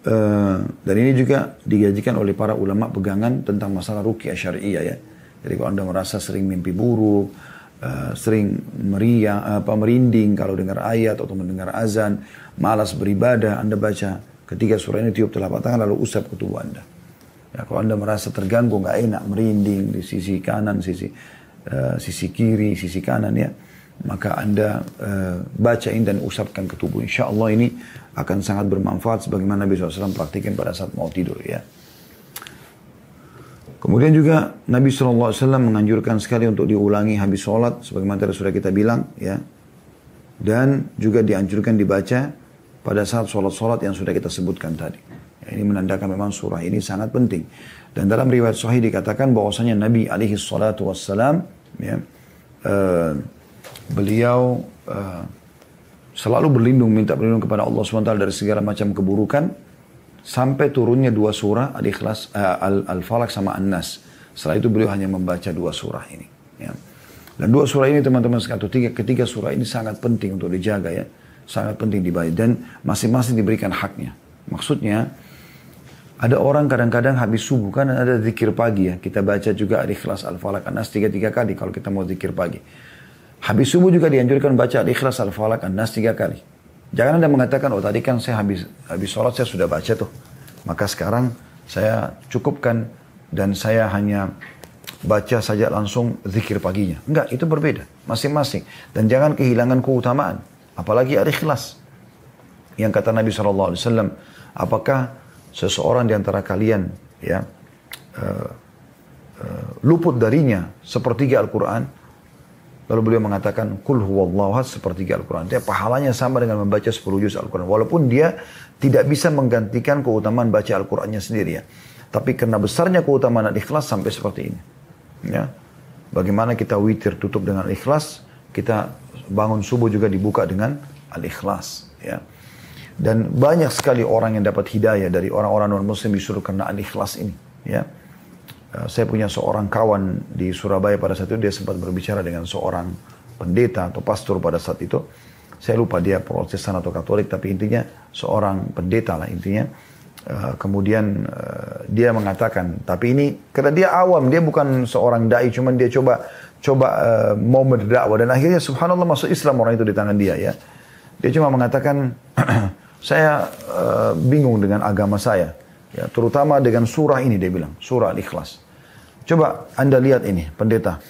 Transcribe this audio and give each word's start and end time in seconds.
uh, 0.07 0.57
dan 0.65 0.95
ini 0.97 1.11
juga 1.13 1.57
digajikan 1.61 2.17
oleh 2.17 2.33
para 2.33 2.57
ulama 2.57 2.89
pegangan 2.89 3.45
tentang 3.45 3.73
masalah 3.75 4.01
rukyah 4.01 4.37
syariah 4.37 4.83
ya. 4.83 4.97
Jadi 5.41 5.53
kalau 5.57 5.69
anda 5.73 5.83
merasa 5.85 6.21
sering 6.21 6.45
mimpi 6.45 6.69
buruk 6.69 7.33
uh, 7.81 8.13
sering 8.13 8.61
meriang 8.77 9.41
apa 9.61 9.73
merinding 9.73 10.37
kalau 10.37 10.53
dengar 10.53 10.85
ayat 10.85 11.17
atau 11.17 11.33
mendengar 11.33 11.73
azan 11.73 12.21
malas 12.61 12.93
beribadah 12.93 13.57
anda 13.57 13.75
baca 13.75 14.21
ketika 14.45 14.77
surah 14.77 15.01
ini 15.01 15.11
tiup 15.15 15.33
telapak 15.33 15.65
tangan 15.65 15.89
lalu 15.89 16.05
usap 16.05 16.29
ke 16.29 16.35
tubuh 16.37 16.61
anda. 16.61 16.81
Ya 17.51 17.67
kalau 17.67 17.83
anda 17.83 17.99
merasa 17.99 18.31
terganggu 18.31 18.79
nggak 18.79 18.97
enak 19.11 19.23
merinding 19.27 19.91
di 19.91 20.01
sisi 20.05 20.39
kanan 20.39 20.79
sisi 20.79 21.09
uh, 21.67 21.99
sisi 21.99 22.31
kiri 22.31 22.77
sisi 22.77 23.03
kanan 23.03 23.33
ya 23.35 23.49
maka 24.05 24.37
Anda 24.37 24.81
uh, 25.01 25.37
bacain 25.57 26.01
dan 26.01 26.21
usapkan 26.21 26.65
ke 26.65 26.75
tubuh. 26.77 27.05
Insya 27.05 27.29
Allah 27.29 27.53
ini 27.53 27.67
akan 28.17 28.37
sangat 28.41 28.67
bermanfaat 28.67 29.29
sebagaimana 29.29 29.63
Nabi 29.63 29.77
SAW 29.77 30.11
praktikan 30.11 30.57
pada 30.57 30.73
saat 30.73 30.91
mau 30.97 31.07
tidur 31.07 31.37
ya. 31.45 31.61
Kemudian 33.81 34.13
juga 34.13 34.53
Nabi 34.69 34.93
SAW 34.93 35.33
menganjurkan 35.57 36.21
sekali 36.21 36.45
untuk 36.45 36.69
diulangi 36.69 37.17
habis 37.17 37.41
sholat 37.41 37.81
sebagaimana 37.81 38.21
tadi 38.21 38.33
sudah 38.37 38.53
kita 38.53 38.69
bilang 38.69 39.09
ya. 39.17 39.41
Dan 40.41 40.89
juga 40.97 41.21
dianjurkan 41.21 41.77
dibaca 41.77 42.33
pada 42.81 43.01
saat 43.05 43.29
sholat-sholat 43.29 43.85
yang 43.85 43.93
sudah 43.93 44.13
kita 44.13 44.29
sebutkan 44.29 44.73
tadi. 44.73 44.97
Ya, 45.45 45.57
ini 45.57 45.69
menandakan 45.69 46.13
memang 46.13 46.29
surah 46.33 46.61
ini 46.61 46.81
sangat 46.81 47.09
penting. 47.13 47.45
Dan 47.93 48.09
dalam 48.09 48.29
riwayat 48.29 48.57
sahih 48.57 48.81
dikatakan 48.81 49.33
bahwasanya 49.33 49.77
Nabi 49.77 50.05
alaihi 50.05 50.37
salatu 50.37 50.89
wassalam 50.89 51.45
ya, 51.81 51.97
uh, 52.65 53.13
beliau 53.91 54.63
uh, 54.87 55.23
selalu 56.15 56.47
berlindung 56.51 56.91
minta 56.91 57.15
perlindungan 57.15 57.43
kepada 57.43 57.63
Allah 57.67 57.81
SWT 57.83 58.11
dari 58.15 58.33
segala 58.33 58.61
macam 58.63 58.91
keburukan 58.91 59.51
sampai 60.21 60.69
turunnya 60.69 61.09
dua 61.09 61.33
surah 61.33 61.73
Al-Ikhlas 61.75 62.31
uh, 62.35 62.87
Al-Falaq 62.91 63.33
sama 63.33 63.57
An-Nas. 63.57 64.03
Setelah 64.31 64.61
itu 64.61 64.67
beliau 64.71 64.89
hanya 64.93 65.11
membaca 65.11 65.51
dua 65.51 65.75
surah 65.75 66.07
ini. 66.13 66.27
Ya. 66.61 66.71
Dan 67.35 67.49
dua 67.49 67.65
surah 67.65 67.89
ini 67.89 68.05
teman-teman 68.05 68.37
sekalian, 68.37 68.69
tiga, 68.69 68.89
ketiga 68.93 69.25
surah 69.25 69.51
ini 69.51 69.65
sangat 69.65 69.97
penting 69.97 70.37
untuk 70.37 70.53
dijaga 70.53 70.93
ya. 70.93 71.05
Sangat 71.49 71.75
penting 71.75 72.05
dibaca 72.05 72.29
dan 72.31 72.63
masing-masing 72.85 73.35
diberikan 73.35 73.73
haknya. 73.73 74.15
Maksudnya 74.47 75.09
ada 76.21 76.37
orang 76.37 76.69
kadang-kadang 76.69 77.17
habis 77.17 77.41
subuh 77.41 77.73
kan 77.73 77.89
ada 77.89 78.21
zikir 78.21 78.53
pagi 78.53 78.93
ya. 78.93 78.95
Kita 79.01 79.25
baca 79.25 79.51
juga 79.57 79.81
Al-Ikhlas 79.81 80.21
Al-Falaq 80.21 80.69
An-Nas 80.69 80.93
tiga-tiga 80.93 81.33
kali 81.33 81.57
kalau 81.57 81.73
kita 81.73 81.89
mau 81.89 82.05
zikir 82.05 82.29
pagi. 82.29 82.61
Habis 83.41 83.73
subuh 83.73 83.89
juga 83.89 84.05
dianjurkan 84.05 84.53
baca 84.53 84.85
Al-Ikhlas, 84.85 85.17
Al-Falak, 85.17 85.65
An-Nas 85.65 85.97
tiga 85.97 86.13
kali. 86.13 86.37
Jangan 86.93 87.17
Anda 87.17 87.29
mengatakan, 87.31 87.73
oh 87.73 87.81
tadi 87.81 88.03
kan 88.05 88.21
saya 88.21 88.37
habis 88.37 88.67
habis 88.85 89.09
sholat 89.09 89.33
saya 89.33 89.47
sudah 89.49 89.65
baca 89.65 89.93
tuh. 89.97 90.11
Maka 90.67 90.85
sekarang 90.85 91.33
saya 91.65 92.13
cukupkan 92.29 92.85
dan 93.33 93.57
saya 93.57 93.89
hanya 93.89 94.29
baca 95.01 95.41
saja 95.41 95.71
langsung 95.73 96.21
zikir 96.27 96.61
paginya. 96.61 97.01
Enggak, 97.09 97.33
itu 97.33 97.47
berbeda. 97.49 97.87
Masing-masing. 98.05 98.61
Dan 98.93 99.09
jangan 99.09 99.33
kehilangan 99.33 99.81
keutamaan. 99.81 100.43
Apalagi 100.77 101.17
Al-Ikhlas. 101.17 101.81
Yang 102.77 102.91
kata 103.01 103.09
Nabi 103.09 103.33
SAW, 103.33 103.73
apakah 104.53 105.17
seseorang 105.51 106.07
di 106.07 106.13
antara 106.15 106.39
kalian 106.45 106.87
ya 107.19 107.43
uh, 108.15 108.49
uh, 109.41 109.69
luput 109.83 110.15
darinya 110.21 110.69
sepertiga 110.85 111.41
Al-Quran? 111.41 112.00
Lalu 112.91 113.01
beliau 113.07 113.23
mengatakan, 113.23 113.79
Kul 113.87 114.03
huwallahu 114.03 114.59
ahad 114.59 114.67
sepertiga 114.67 115.15
Al-Quran. 115.15 115.47
Dia 115.47 115.63
pahalanya 115.63 116.11
sama 116.11 116.43
dengan 116.43 116.59
membaca 116.59 116.91
10 116.91 116.99
juz 117.23 117.39
Al-Quran. 117.39 117.63
Walaupun 117.63 118.11
dia 118.11 118.35
tidak 118.83 119.07
bisa 119.07 119.31
menggantikan 119.31 120.03
keutamaan 120.03 120.51
baca 120.51 120.75
Al-Qurannya 120.75 121.23
sendiri 121.23 121.51
ya. 121.55 121.63
Tapi 122.11 122.35
karena 122.35 122.59
besarnya 122.59 122.99
keutamaan 123.07 123.47
al-ikhlas 123.47 123.87
sampai 123.87 124.11
seperti 124.11 124.51
ini. 124.51 124.59
Ya. 125.31 125.47
Bagaimana 126.11 126.59
kita 126.59 126.75
witir 126.75 127.15
tutup 127.15 127.47
dengan 127.47 127.63
ikhlas, 127.71 128.27
kita 128.51 128.91
bangun 129.31 129.63
subuh 129.63 129.87
juga 129.87 130.11
dibuka 130.11 130.43
dengan 130.43 130.75
al-ikhlas. 131.15 131.87
Ya. 132.03 132.19
Dan 132.99 133.31
banyak 133.31 133.71
sekali 133.71 134.03
orang 134.03 134.35
yang 134.35 134.43
dapat 134.43 134.67
hidayah 134.67 135.07
dari 135.07 135.31
orang-orang 135.31 135.79
non-muslim 135.79 136.11
disuruh 136.11 136.43
karena 136.43 136.67
al-ikhlas 136.67 137.15
ini. 137.15 137.31
Ya. 137.63 137.87
Eh, 138.71 138.87
saya 138.87 139.03
punya 139.03 139.27
seorang 139.27 139.67
kawan 139.67 140.31
di 140.31 140.55
Surabaya 140.55 140.95
pada 140.95 141.11
saat 141.11 141.27
itu 141.27 141.39
dia 141.43 141.51
sempat 141.51 141.75
berbicara 141.75 142.23
dengan 142.23 142.47
seorang 142.47 142.87
pendeta 143.35 143.91
atau 143.91 143.99
pastor 143.99 144.39
pada 144.39 144.55
saat 144.55 144.79
itu. 144.79 144.95
Saya 145.61 145.77
lupa 145.77 146.01
dia 146.01 146.23
protestan 146.23 146.79
atau 146.79 146.89
katolik 146.89 147.29
tapi 147.29 147.53
intinya 147.53 147.83
seorang 148.15 148.71
pendeta 148.71 149.19
lah 149.19 149.27
intinya. 149.29 149.67
Uh, 150.21 150.53
kemudian 150.53 151.25
uh, 151.25 151.81
dia 151.89 152.13
mengatakan, 152.13 152.77
tapi 152.85 153.09
ini 153.09 153.33
karena 153.49 153.73
dia 153.73 153.87
awam, 153.89 154.29
dia 154.29 154.37
bukan 154.37 154.85
seorang 154.85 155.25
dai, 155.25 155.49
cuman 155.49 155.73
dia 155.73 155.89
coba 155.89 156.29
coba 156.61 156.87
mau 157.41 157.65
berdakwah 157.65 158.21
dan 158.21 158.29
akhirnya 158.29 158.61
subhanallah 158.61 159.01
masuk 159.01 159.33
Islam 159.33 159.57
orang 159.65 159.81
itu 159.81 159.85
di 159.85 159.97
tangan 159.97 160.13
dia 160.13 160.37
ya. 160.37 160.53
Dia 161.17 161.29
cuma 161.33 161.49
mengatakan, 161.49 162.13
saya 163.09 163.49
bingung 164.13 164.61
dengan 164.61 164.85
agama 164.85 165.17
saya. 165.17 165.57
Ya, 165.91 166.07
terutama 166.07 166.63
dengan 166.63 166.87
surah 166.87 167.19
ini 167.19 167.35
dia 167.35 167.51
bilang, 167.51 167.75
surah 167.83 168.15
Al-Ikhlas. 168.15 168.63
Coba 169.27 169.67
Anda 169.75 169.99
lihat 169.99 170.23
ini, 170.23 170.47
pendeta. 170.55 171.03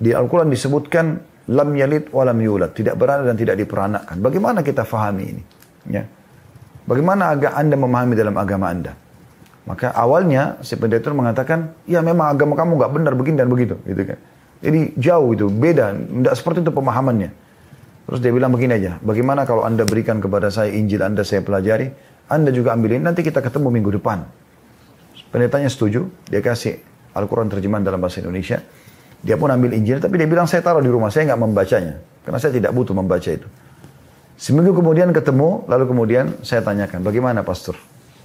Di 0.00 0.16
Al-Quran 0.16 0.48
disebutkan 0.48 1.20
lam 1.52 1.70
yalid 1.76 2.08
wa 2.08 2.24
lam 2.24 2.40
yulad, 2.40 2.72
tidak 2.72 2.96
beranak 2.96 3.28
dan 3.28 3.36
tidak 3.36 3.56
diperanakkan. 3.60 4.16
Bagaimana 4.24 4.64
kita 4.64 4.88
fahami 4.88 5.24
ini? 5.28 5.42
Ya. 5.92 6.08
Bagaimana 6.88 7.36
agak 7.36 7.52
Anda 7.52 7.76
memahami 7.76 8.14
dalam 8.16 8.36
agama 8.40 8.72
Anda? 8.72 8.92
Maka 9.64 9.92
awalnya 9.96 10.60
si 10.60 10.76
pendeta 10.76 11.08
mengatakan, 11.12 11.72
ya 11.88 12.04
memang 12.04 12.36
agama 12.36 12.52
kamu 12.52 12.80
nggak 12.80 12.92
benar 12.92 13.12
begini 13.16 13.36
dan 13.40 13.48
begitu, 13.48 13.76
gitu 13.88 14.12
kan. 14.12 14.18
Jadi 14.64 14.96
jauh 14.96 15.32
itu, 15.36 15.48
beda, 15.48 15.92
tidak 15.96 16.34
seperti 16.36 16.58
itu 16.64 16.72
pemahamannya. 16.72 17.30
Terus 18.04 18.20
dia 18.20 18.32
bilang 18.32 18.52
begini 18.52 18.76
aja, 18.76 19.00
bagaimana 19.00 19.48
kalau 19.48 19.64
Anda 19.64 19.88
berikan 19.88 20.20
kepada 20.20 20.52
saya 20.52 20.72
Injil 20.72 21.00
Anda 21.00 21.24
saya 21.24 21.40
pelajari, 21.40 21.88
anda 22.28 22.48
juga 22.48 22.72
ambilin, 22.72 23.04
nanti 23.04 23.20
kita 23.20 23.44
ketemu 23.44 23.68
minggu 23.68 23.90
depan. 24.00 24.24
Pendetanya 25.28 25.68
setuju, 25.68 26.08
dia 26.30 26.40
kasih 26.40 26.80
Al-Quran 27.12 27.50
terjemahan 27.50 27.82
dalam 27.84 27.98
bahasa 27.98 28.22
Indonesia. 28.22 28.62
Dia 29.24 29.40
pun 29.40 29.48
ambil 29.48 29.72
Injil, 29.76 30.00
tapi 30.00 30.20
dia 30.20 30.28
bilang 30.28 30.44
saya 30.44 30.60
taruh 30.60 30.84
di 30.84 30.88
rumah, 30.88 31.08
saya 31.08 31.32
nggak 31.32 31.40
membacanya. 31.40 31.94
Karena 32.24 32.38
saya 32.40 32.52
tidak 32.56 32.72
butuh 32.72 32.96
membaca 32.96 33.28
itu. 33.28 33.48
Seminggu 34.34 34.74
kemudian 34.74 35.12
ketemu, 35.14 35.64
lalu 35.68 35.84
kemudian 35.90 36.38
saya 36.42 36.60
tanyakan, 36.64 37.04
bagaimana 37.04 37.40
pastor? 37.46 37.78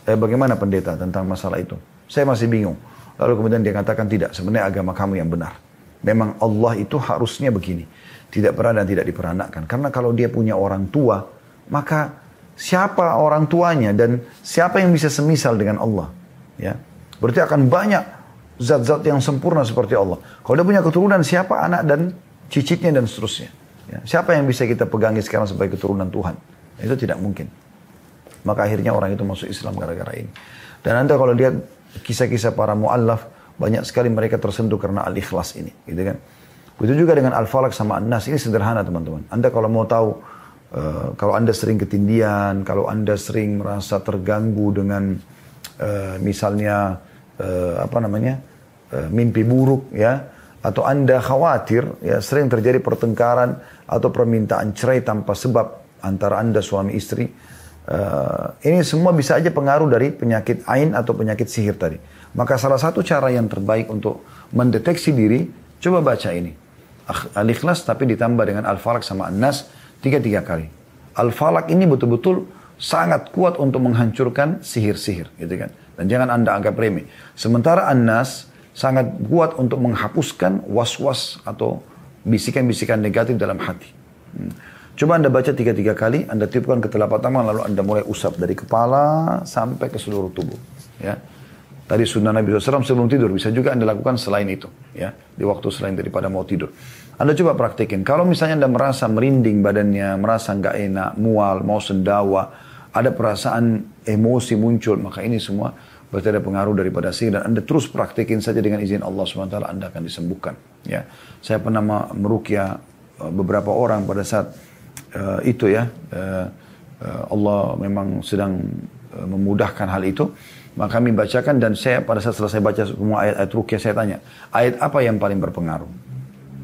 Eh, 0.07 0.17
bagaimana 0.17 0.57
pendeta 0.57 0.95
tentang 0.97 1.27
masalah 1.27 1.61
itu? 1.61 1.77
Saya 2.09 2.25
masih 2.25 2.49
bingung. 2.49 2.79
Lalu 3.19 3.33
kemudian 3.35 3.61
dia 3.61 3.75
katakan 3.75 4.07
tidak, 4.07 4.31
sebenarnya 4.31 4.71
agama 4.71 4.95
kamu 4.95 5.19
yang 5.19 5.29
benar. 5.29 5.59
Memang 5.99 6.39
Allah 6.39 6.79
itu 6.79 6.95
harusnya 6.95 7.51
begini. 7.51 7.83
Tidak 8.31 8.55
pernah 8.55 8.81
dan 8.81 8.87
tidak 8.87 9.05
diperanakkan. 9.05 9.67
Karena 9.67 9.91
kalau 9.91 10.15
dia 10.15 10.31
punya 10.31 10.55
orang 10.55 10.87
tua, 10.87 11.27
maka 11.67 12.28
siapa 12.59 13.15
orang 13.15 13.47
tuanya 13.47 13.95
dan 13.95 14.19
siapa 14.43 14.83
yang 14.83 14.91
bisa 14.91 15.07
semisal 15.07 15.55
dengan 15.55 15.79
Allah. 15.79 16.11
Ya. 16.59 16.75
Berarti 17.23 17.39
akan 17.39 17.71
banyak 17.71 18.03
zat-zat 18.59 19.07
yang 19.07 19.23
sempurna 19.23 19.63
seperti 19.63 19.95
Allah. 19.95 20.19
Kalau 20.43 20.59
dia 20.59 20.67
punya 20.67 20.83
keturunan, 20.83 21.23
siapa 21.23 21.55
anak 21.63 21.87
dan 21.87 22.11
cicitnya 22.51 22.99
dan 22.99 23.07
seterusnya. 23.07 23.47
Ya. 23.87 23.99
Siapa 24.03 24.35
yang 24.35 24.43
bisa 24.43 24.67
kita 24.67 24.83
pegangi 24.83 25.23
sekarang 25.23 25.47
sebagai 25.47 25.79
keturunan 25.79 26.11
Tuhan? 26.11 26.35
Itu 26.83 26.99
tidak 26.99 27.23
mungkin. 27.23 27.47
Maka 28.43 28.67
akhirnya 28.67 28.91
orang 28.91 29.15
itu 29.15 29.23
masuk 29.23 29.47
Islam 29.47 29.79
gara-gara 29.79 30.11
ini. 30.19 30.31
Dan 30.83 31.07
anda 31.07 31.15
kalau 31.15 31.31
lihat 31.31 31.55
kisah-kisah 32.03 32.55
para 32.55 32.75
mu'allaf, 32.75 33.27
banyak 33.55 33.83
sekali 33.87 34.11
mereka 34.11 34.35
tersentuh 34.35 34.79
karena 34.79 35.07
al-ikhlas 35.07 35.55
ini. 35.55 35.71
Gitu 35.87 35.99
kan? 36.03 36.19
Begitu 36.79 37.03
juga 37.03 37.15
dengan 37.15 37.35
al-falak 37.35 37.75
sama 37.75 37.99
an-nas. 37.99 38.27
Ini 38.31 38.39
sederhana 38.39 38.83
teman-teman. 38.83 39.27
Anda 39.27 39.51
kalau 39.51 39.67
mau 39.67 39.83
tahu 39.83 40.15
Uh, 40.69 41.17
kalau 41.17 41.33
Anda 41.33 41.49
sering 41.49 41.81
ketindian, 41.81 42.61
kalau 42.61 42.85
Anda 42.85 43.17
sering 43.17 43.57
merasa 43.57 44.05
terganggu 44.05 44.69
dengan 44.69 45.17
uh, 45.81 46.15
misalnya 46.21 47.01
uh, 47.41 47.81
apa 47.81 47.97
namanya 47.97 48.37
uh, 48.93 49.09
mimpi 49.09 49.41
buruk 49.41 49.89
ya, 49.89 50.29
atau 50.61 50.85
Anda 50.85 51.25
khawatir 51.25 51.89
ya 52.05 52.21
sering 52.21 52.53
terjadi 52.53 52.77
pertengkaran 52.85 53.57
atau 53.89 54.13
permintaan 54.13 54.77
cerai 54.77 55.01
tanpa 55.01 55.33
sebab 55.33 55.81
antara 56.05 56.37
Anda 56.37 56.61
suami 56.61 56.93
istri, 56.93 57.25
uh, 57.89 58.53
ini 58.61 58.85
semua 58.85 59.09
bisa 59.09 59.41
aja 59.41 59.49
pengaruh 59.49 59.89
dari 59.89 60.13
penyakit 60.13 60.69
ain 60.69 60.93
atau 60.93 61.17
penyakit 61.17 61.49
sihir 61.49 61.81
tadi. 61.81 61.97
Maka 62.37 62.61
salah 62.61 62.77
satu 62.77 63.01
cara 63.01 63.33
yang 63.33 63.49
terbaik 63.49 63.89
untuk 63.89 64.21
mendeteksi 64.53 65.17
diri, 65.17 65.49
coba 65.81 66.13
baca 66.13 66.29
ini. 66.29 66.53
Al-Ikhlas 67.33 67.89
tapi 67.89 68.05
ditambah 68.05 68.45
dengan 68.45 68.69
Al-Falak 68.69 69.01
sama 69.01 69.33
An-Nas 69.33 69.78
Tiga-tiga 69.99 70.43
kali. 70.43 70.71
Al-Falak 71.19 71.67
ini 71.67 71.83
betul-betul 71.83 72.47
sangat 72.79 73.35
kuat 73.35 73.59
untuk 73.59 73.83
menghancurkan 73.83 74.63
sihir-sihir. 74.63 75.27
gitu 75.35 75.53
kan. 75.59 75.69
Dan 75.99 76.07
jangan 76.07 76.29
Anda 76.31 76.55
anggap 76.55 76.79
remeh. 76.79 77.03
Sementara 77.35 77.91
An-Nas 77.91 78.47
sangat 78.71 79.11
kuat 79.27 79.59
untuk 79.59 79.83
menghapuskan 79.83 80.63
was-was 80.71 81.43
atau 81.43 81.83
bisikan-bisikan 82.23 83.03
negatif 83.03 83.35
dalam 83.35 83.59
hati. 83.59 83.91
Hmm. 84.31 84.55
Coba 84.95 85.15
Anda 85.15 85.31
baca 85.31 85.51
tiga-tiga 85.51 85.95
kali, 85.95 86.27
Anda 86.27 86.47
tiupkan 86.47 86.83
ke 86.83 86.91
telapak 86.91 87.23
tangan, 87.23 87.47
lalu 87.47 87.63
Anda 87.63 87.81
mulai 87.83 88.03
usap 88.03 88.35
dari 88.35 88.55
kepala 88.55 89.39
sampai 89.47 89.87
ke 89.87 89.95
seluruh 89.95 90.31
tubuh. 90.31 90.59
Ya. 90.99 91.15
Tadi 91.87 92.03
sunnah 92.05 92.35
Nabi 92.35 92.53
SAW 92.53 92.85
sebelum 92.85 93.07
tidur, 93.07 93.31
bisa 93.31 93.49
juga 93.49 93.73
Anda 93.73 93.87
lakukan 93.87 94.19
selain 94.19 94.45
itu. 94.51 94.67
ya 94.93 95.09
Di 95.11 95.41
waktu 95.47 95.71
selain 95.71 95.95
daripada 95.95 96.27
mau 96.27 96.43
tidur. 96.43 96.69
Anda 97.19 97.35
coba 97.35 97.51
praktekin. 97.59 98.07
Kalau 98.07 98.23
misalnya 98.23 98.63
Anda 98.63 98.71
merasa 98.71 99.11
merinding 99.11 99.59
badannya, 99.59 100.15
merasa 100.15 100.55
nggak 100.55 100.75
enak, 100.87 101.09
mual, 101.19 101.67
mau 101.67 101.83
sendawa, 101.83 102.47
ada 102.95 103.11
perasaan 103.11 103.83
emosi 104.07 104.55
muncul, 104.55 104.95
maka 105.03 105.19
ini 105.27 105.35
semua 105.35 105.75
berarti 106.09 106.31
ada 106.31 106.41
pengaruh 106.41 106.73
daripada 106.73 107.11
sihir 107.11 107.37
dan 107.37 107.53
Anda 107.53 107.61
terus 107.61 107.91
praktekin 107.91 108.39
saja 108.39 108.63
dengan 108.63 108.81
izin 108.81 109.03
Allah 109.03 109.27
SWT 109.27 109.51
Anda 109.61 109.91
akan 109.91 110.01
disembuhkan. 110.01 110.55
Ya, 110.87 111.05
saya 111.43 111.59
pernah 111.59 111.83
merukyah 112.15 112.79
uh, 113.19 113.31
beberapa 113.35 113.69
orang 113.69 114.07
pada 114.07 114.23
saat 114.23 114.55
uh, 115.13 115.43
itu 115.43 115.69
ya 115.69 115.91
uh, 115.91 116.47
uh, 117.03 117.23
Allah 117.29 117.75
memang 117.77 118.23
sedang 118.23 118.63
memudahkan 119.09 119.91
hal 119.91 120.07
itu. 120.07 120.31
Maka 120.79 121.03
kami 121.03 121.11
bacakan 121.11 121.59
dan 121.59 121.75
saya 121.75 121.99
pada 121.99 122.23
saat 122.23 122.39
selesai 122.39 122.63
baca 122.63 122.83
semua 122.87 123.27
ayat-ayat 123.27 123.51
rukyah 123.51 123.79
saya 123.81 123.93
tanya, 123.97 124.17
ayat 124.55 124.79
apa 124.79 125.03
yang 125.03 125.19
paling 125.19 125.43
berpengaruh? 125.43 126.08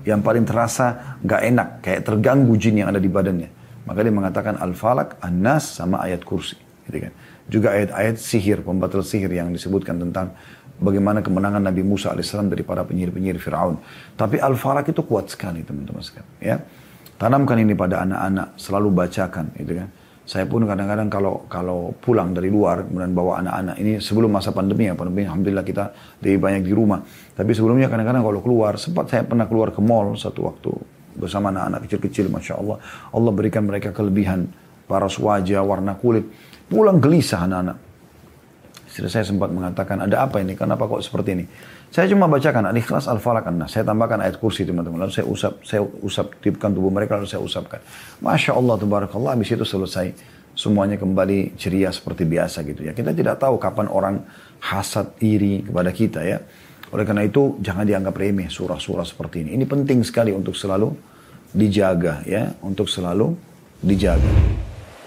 Yang 0.05 0.21
paling 0.21 0.45
terasa 0.45 1.17
nggak 1.25 1.41
enak, 1.49 1.67
kayak 1.81 2.01
terganggu 2.05 2.53
jin 2.61 2.85
yang 2.85 2.93
ada 2.93 3.01
di 3.01 3.09
badannya. 3.09 3.49
Maka 3.89 3.99
dia 4.01 4.13
mengatakan 4.13 4.57
Al-Falak, 4.57 5.17
An-Nas 5.21 5.81
sama 5.81 6.01
ayat 6.01 6.21
kursi. 6.21 6.57
Gitu 6.85 7.09
kan. 7.09 7.13
Juga 7.49 7.73
ayat-ayat 7.73 8.17
sihir, 8.17 8.61
pembatal 8.61 9.01
sihir 9.01 9.29
yang 9.33 9.49
disebutkan 9.53 9.97
tentang 10.01 10.33
bagaimana 10.77 11.21
kemenangan 11.21 11.61
Nabi 11.61 11.81
Musa 11.85 12.13
AS 12.13 12.33
dari 12.33 12.61
para 12.65 12.85
penyihir-penyihir 12.85 13.37
Fir'aun. 13.41 13.81
Tapi 14.17 14.41
Al-Falak 14.41 14.89
itu 14.89 15.01
kuat 15.05 15.29
sekali 15.33 15.65
teman-teman 15.65 16.01
sekalian. 16.01 16.29
Ya. 16.41 16.57
Tanamkan 17.15 17.61
ini 17.61 17.73
pada 17.73 18.05
anak-anak, 18.05 18.57
selalu 18.61 18.89
bacakan. 18.93 19.53
Gitu 19.57 19.73
kan. 19.81 19.89
Saya 20.25 20.49
pun 20.49 20.65
kadang-kadang 20.65 21.05
kalau 21.05 21.45
kalau 21.45 21.93
pulang 22.01 22.33
dari 22.33 22.49
luar 22.49 22.81
kemudian 22.81 23.13
bawa 23.13 23.45
anak-anak 23.45 23.77
ini 23.77 24.01
sebelum 24.01 24.33
masa 24.33 24.49
pandemi 24.49 24.89
ya 24.89 24.97
pandemi 24.97 25.21
alhamdulillah 25.21 25.61
kita 25.61 25.93
lebih 26.25 26.41
banyak 26.41 26.65
di 26.65 26.73
rumah. 26.73 26.97
Tapi 27.37 27.53
sebelumnya 27.53 27.85
kadang-kadang 27.93 28.25
kalau 28.25 28.41
keluar 28.41 28.81
sempat 28.81 29.05
saya 29.13 29.21
pernah 29.21 29.45
keluar 29.45 29.69
ke 29.69 29.85
mall 29.85 30.17
satu 30.17 30.49
waktu 30.49 30.71
bersama 31.13 31.53
anak-anak 31.53 31.85
kecil-kecil 31.85 32.33
masya 32.33 32.57
Allah 32.57 32.81
Allah 33.13 33.31
berikan 33.31 33.69
mereka 33.69 33.93
kelebihan 33.93 34.49
paras 34.89 35.15
wajah 35.21 35.61
warna 35.61 35.93
kulit 35.93 36.25
pulang 36.73 36.97
gelisah 36.97 37.45
anak-anak. 37.45 37.84
Istri 38.95 39.11
saya 39.11 39.27
sempat 39.27 39.51
mengatakan 39.51 39.99
ada 40.07 40.23
apa 40.23 40.39
ini 40.39 40.55
kenapa 40.55 40.87
kok 40.87 41.03
seperti 41.03 41.35
ini? 41.35 41.43
Saya 41.91 42.07
cuma 42.07 42.31
bacakan 42.31 42.71
Al-Ikhlas 42.71 43.11
Al-Falaq 43.11 43.43
an 43.51 43.67
Saya 43.67 43.83
tambahkan 43.83 44.23
ayat 44.23 44.39
kursi 44.39 44.63
teman-teman. 44.63 45.03
Lalu 45.03 45.11
saya 45.11 45.27
usap, 45.27 45.67
saya 45.67 45.83
usap 45.83 46.39
tipkan 46.39 46.71
tubuh 46.71 46.87
mereka 46.87 47.19
lalu 47.19 47.27
saya 47.27 47.43
usapkan. 47.43 47.83
Masya 48.23 48.55
Allah, 48.55 48.79
Tabarakallah. 48.79 49.35
Habis 49.35 49.51
itu 49.51 49.67
selesai. 49.67 50.15
Semuanya 50.55 50.95
kembali 50.95 51.59
ceria 51.59 51.91
seperti 51.91 52.23
biasa 52.23 52.63
gitu 52.63 52.87
ya. 52.87 52.95
Kita 52.95 53.11
tidak 53.11 53.35
tahu 53.35 53.59
kapan 53.59 53.91
orang 53.91 54.23
hasad 54.63 55.11
iri 55.19 55.67
kepada 55.67 55.91
kita 55.91 56.23
ya. 56.23 56.39
Oleh 56.95 57.03
karena 57.03 57.27
itu 57.27 57.59
jangan 57.59 57.83
dianggap 57.83 58.15
remeh 58.15 58.47
surah-surah 58.47 59.03
seperti 59.03 59.43
ini. 59.43 59.59
Ini 59.59 59.67
penting 59.67 60.07
sekali 60.07 60.31
untuk 60.31 60.55
selalu 60.55 60.95
dijaga 61.51 62.23
ya. 62.23 62.55
Untuk 62.63 62.87
selalu 62.87 63.35
dijaga. 63.83 64.31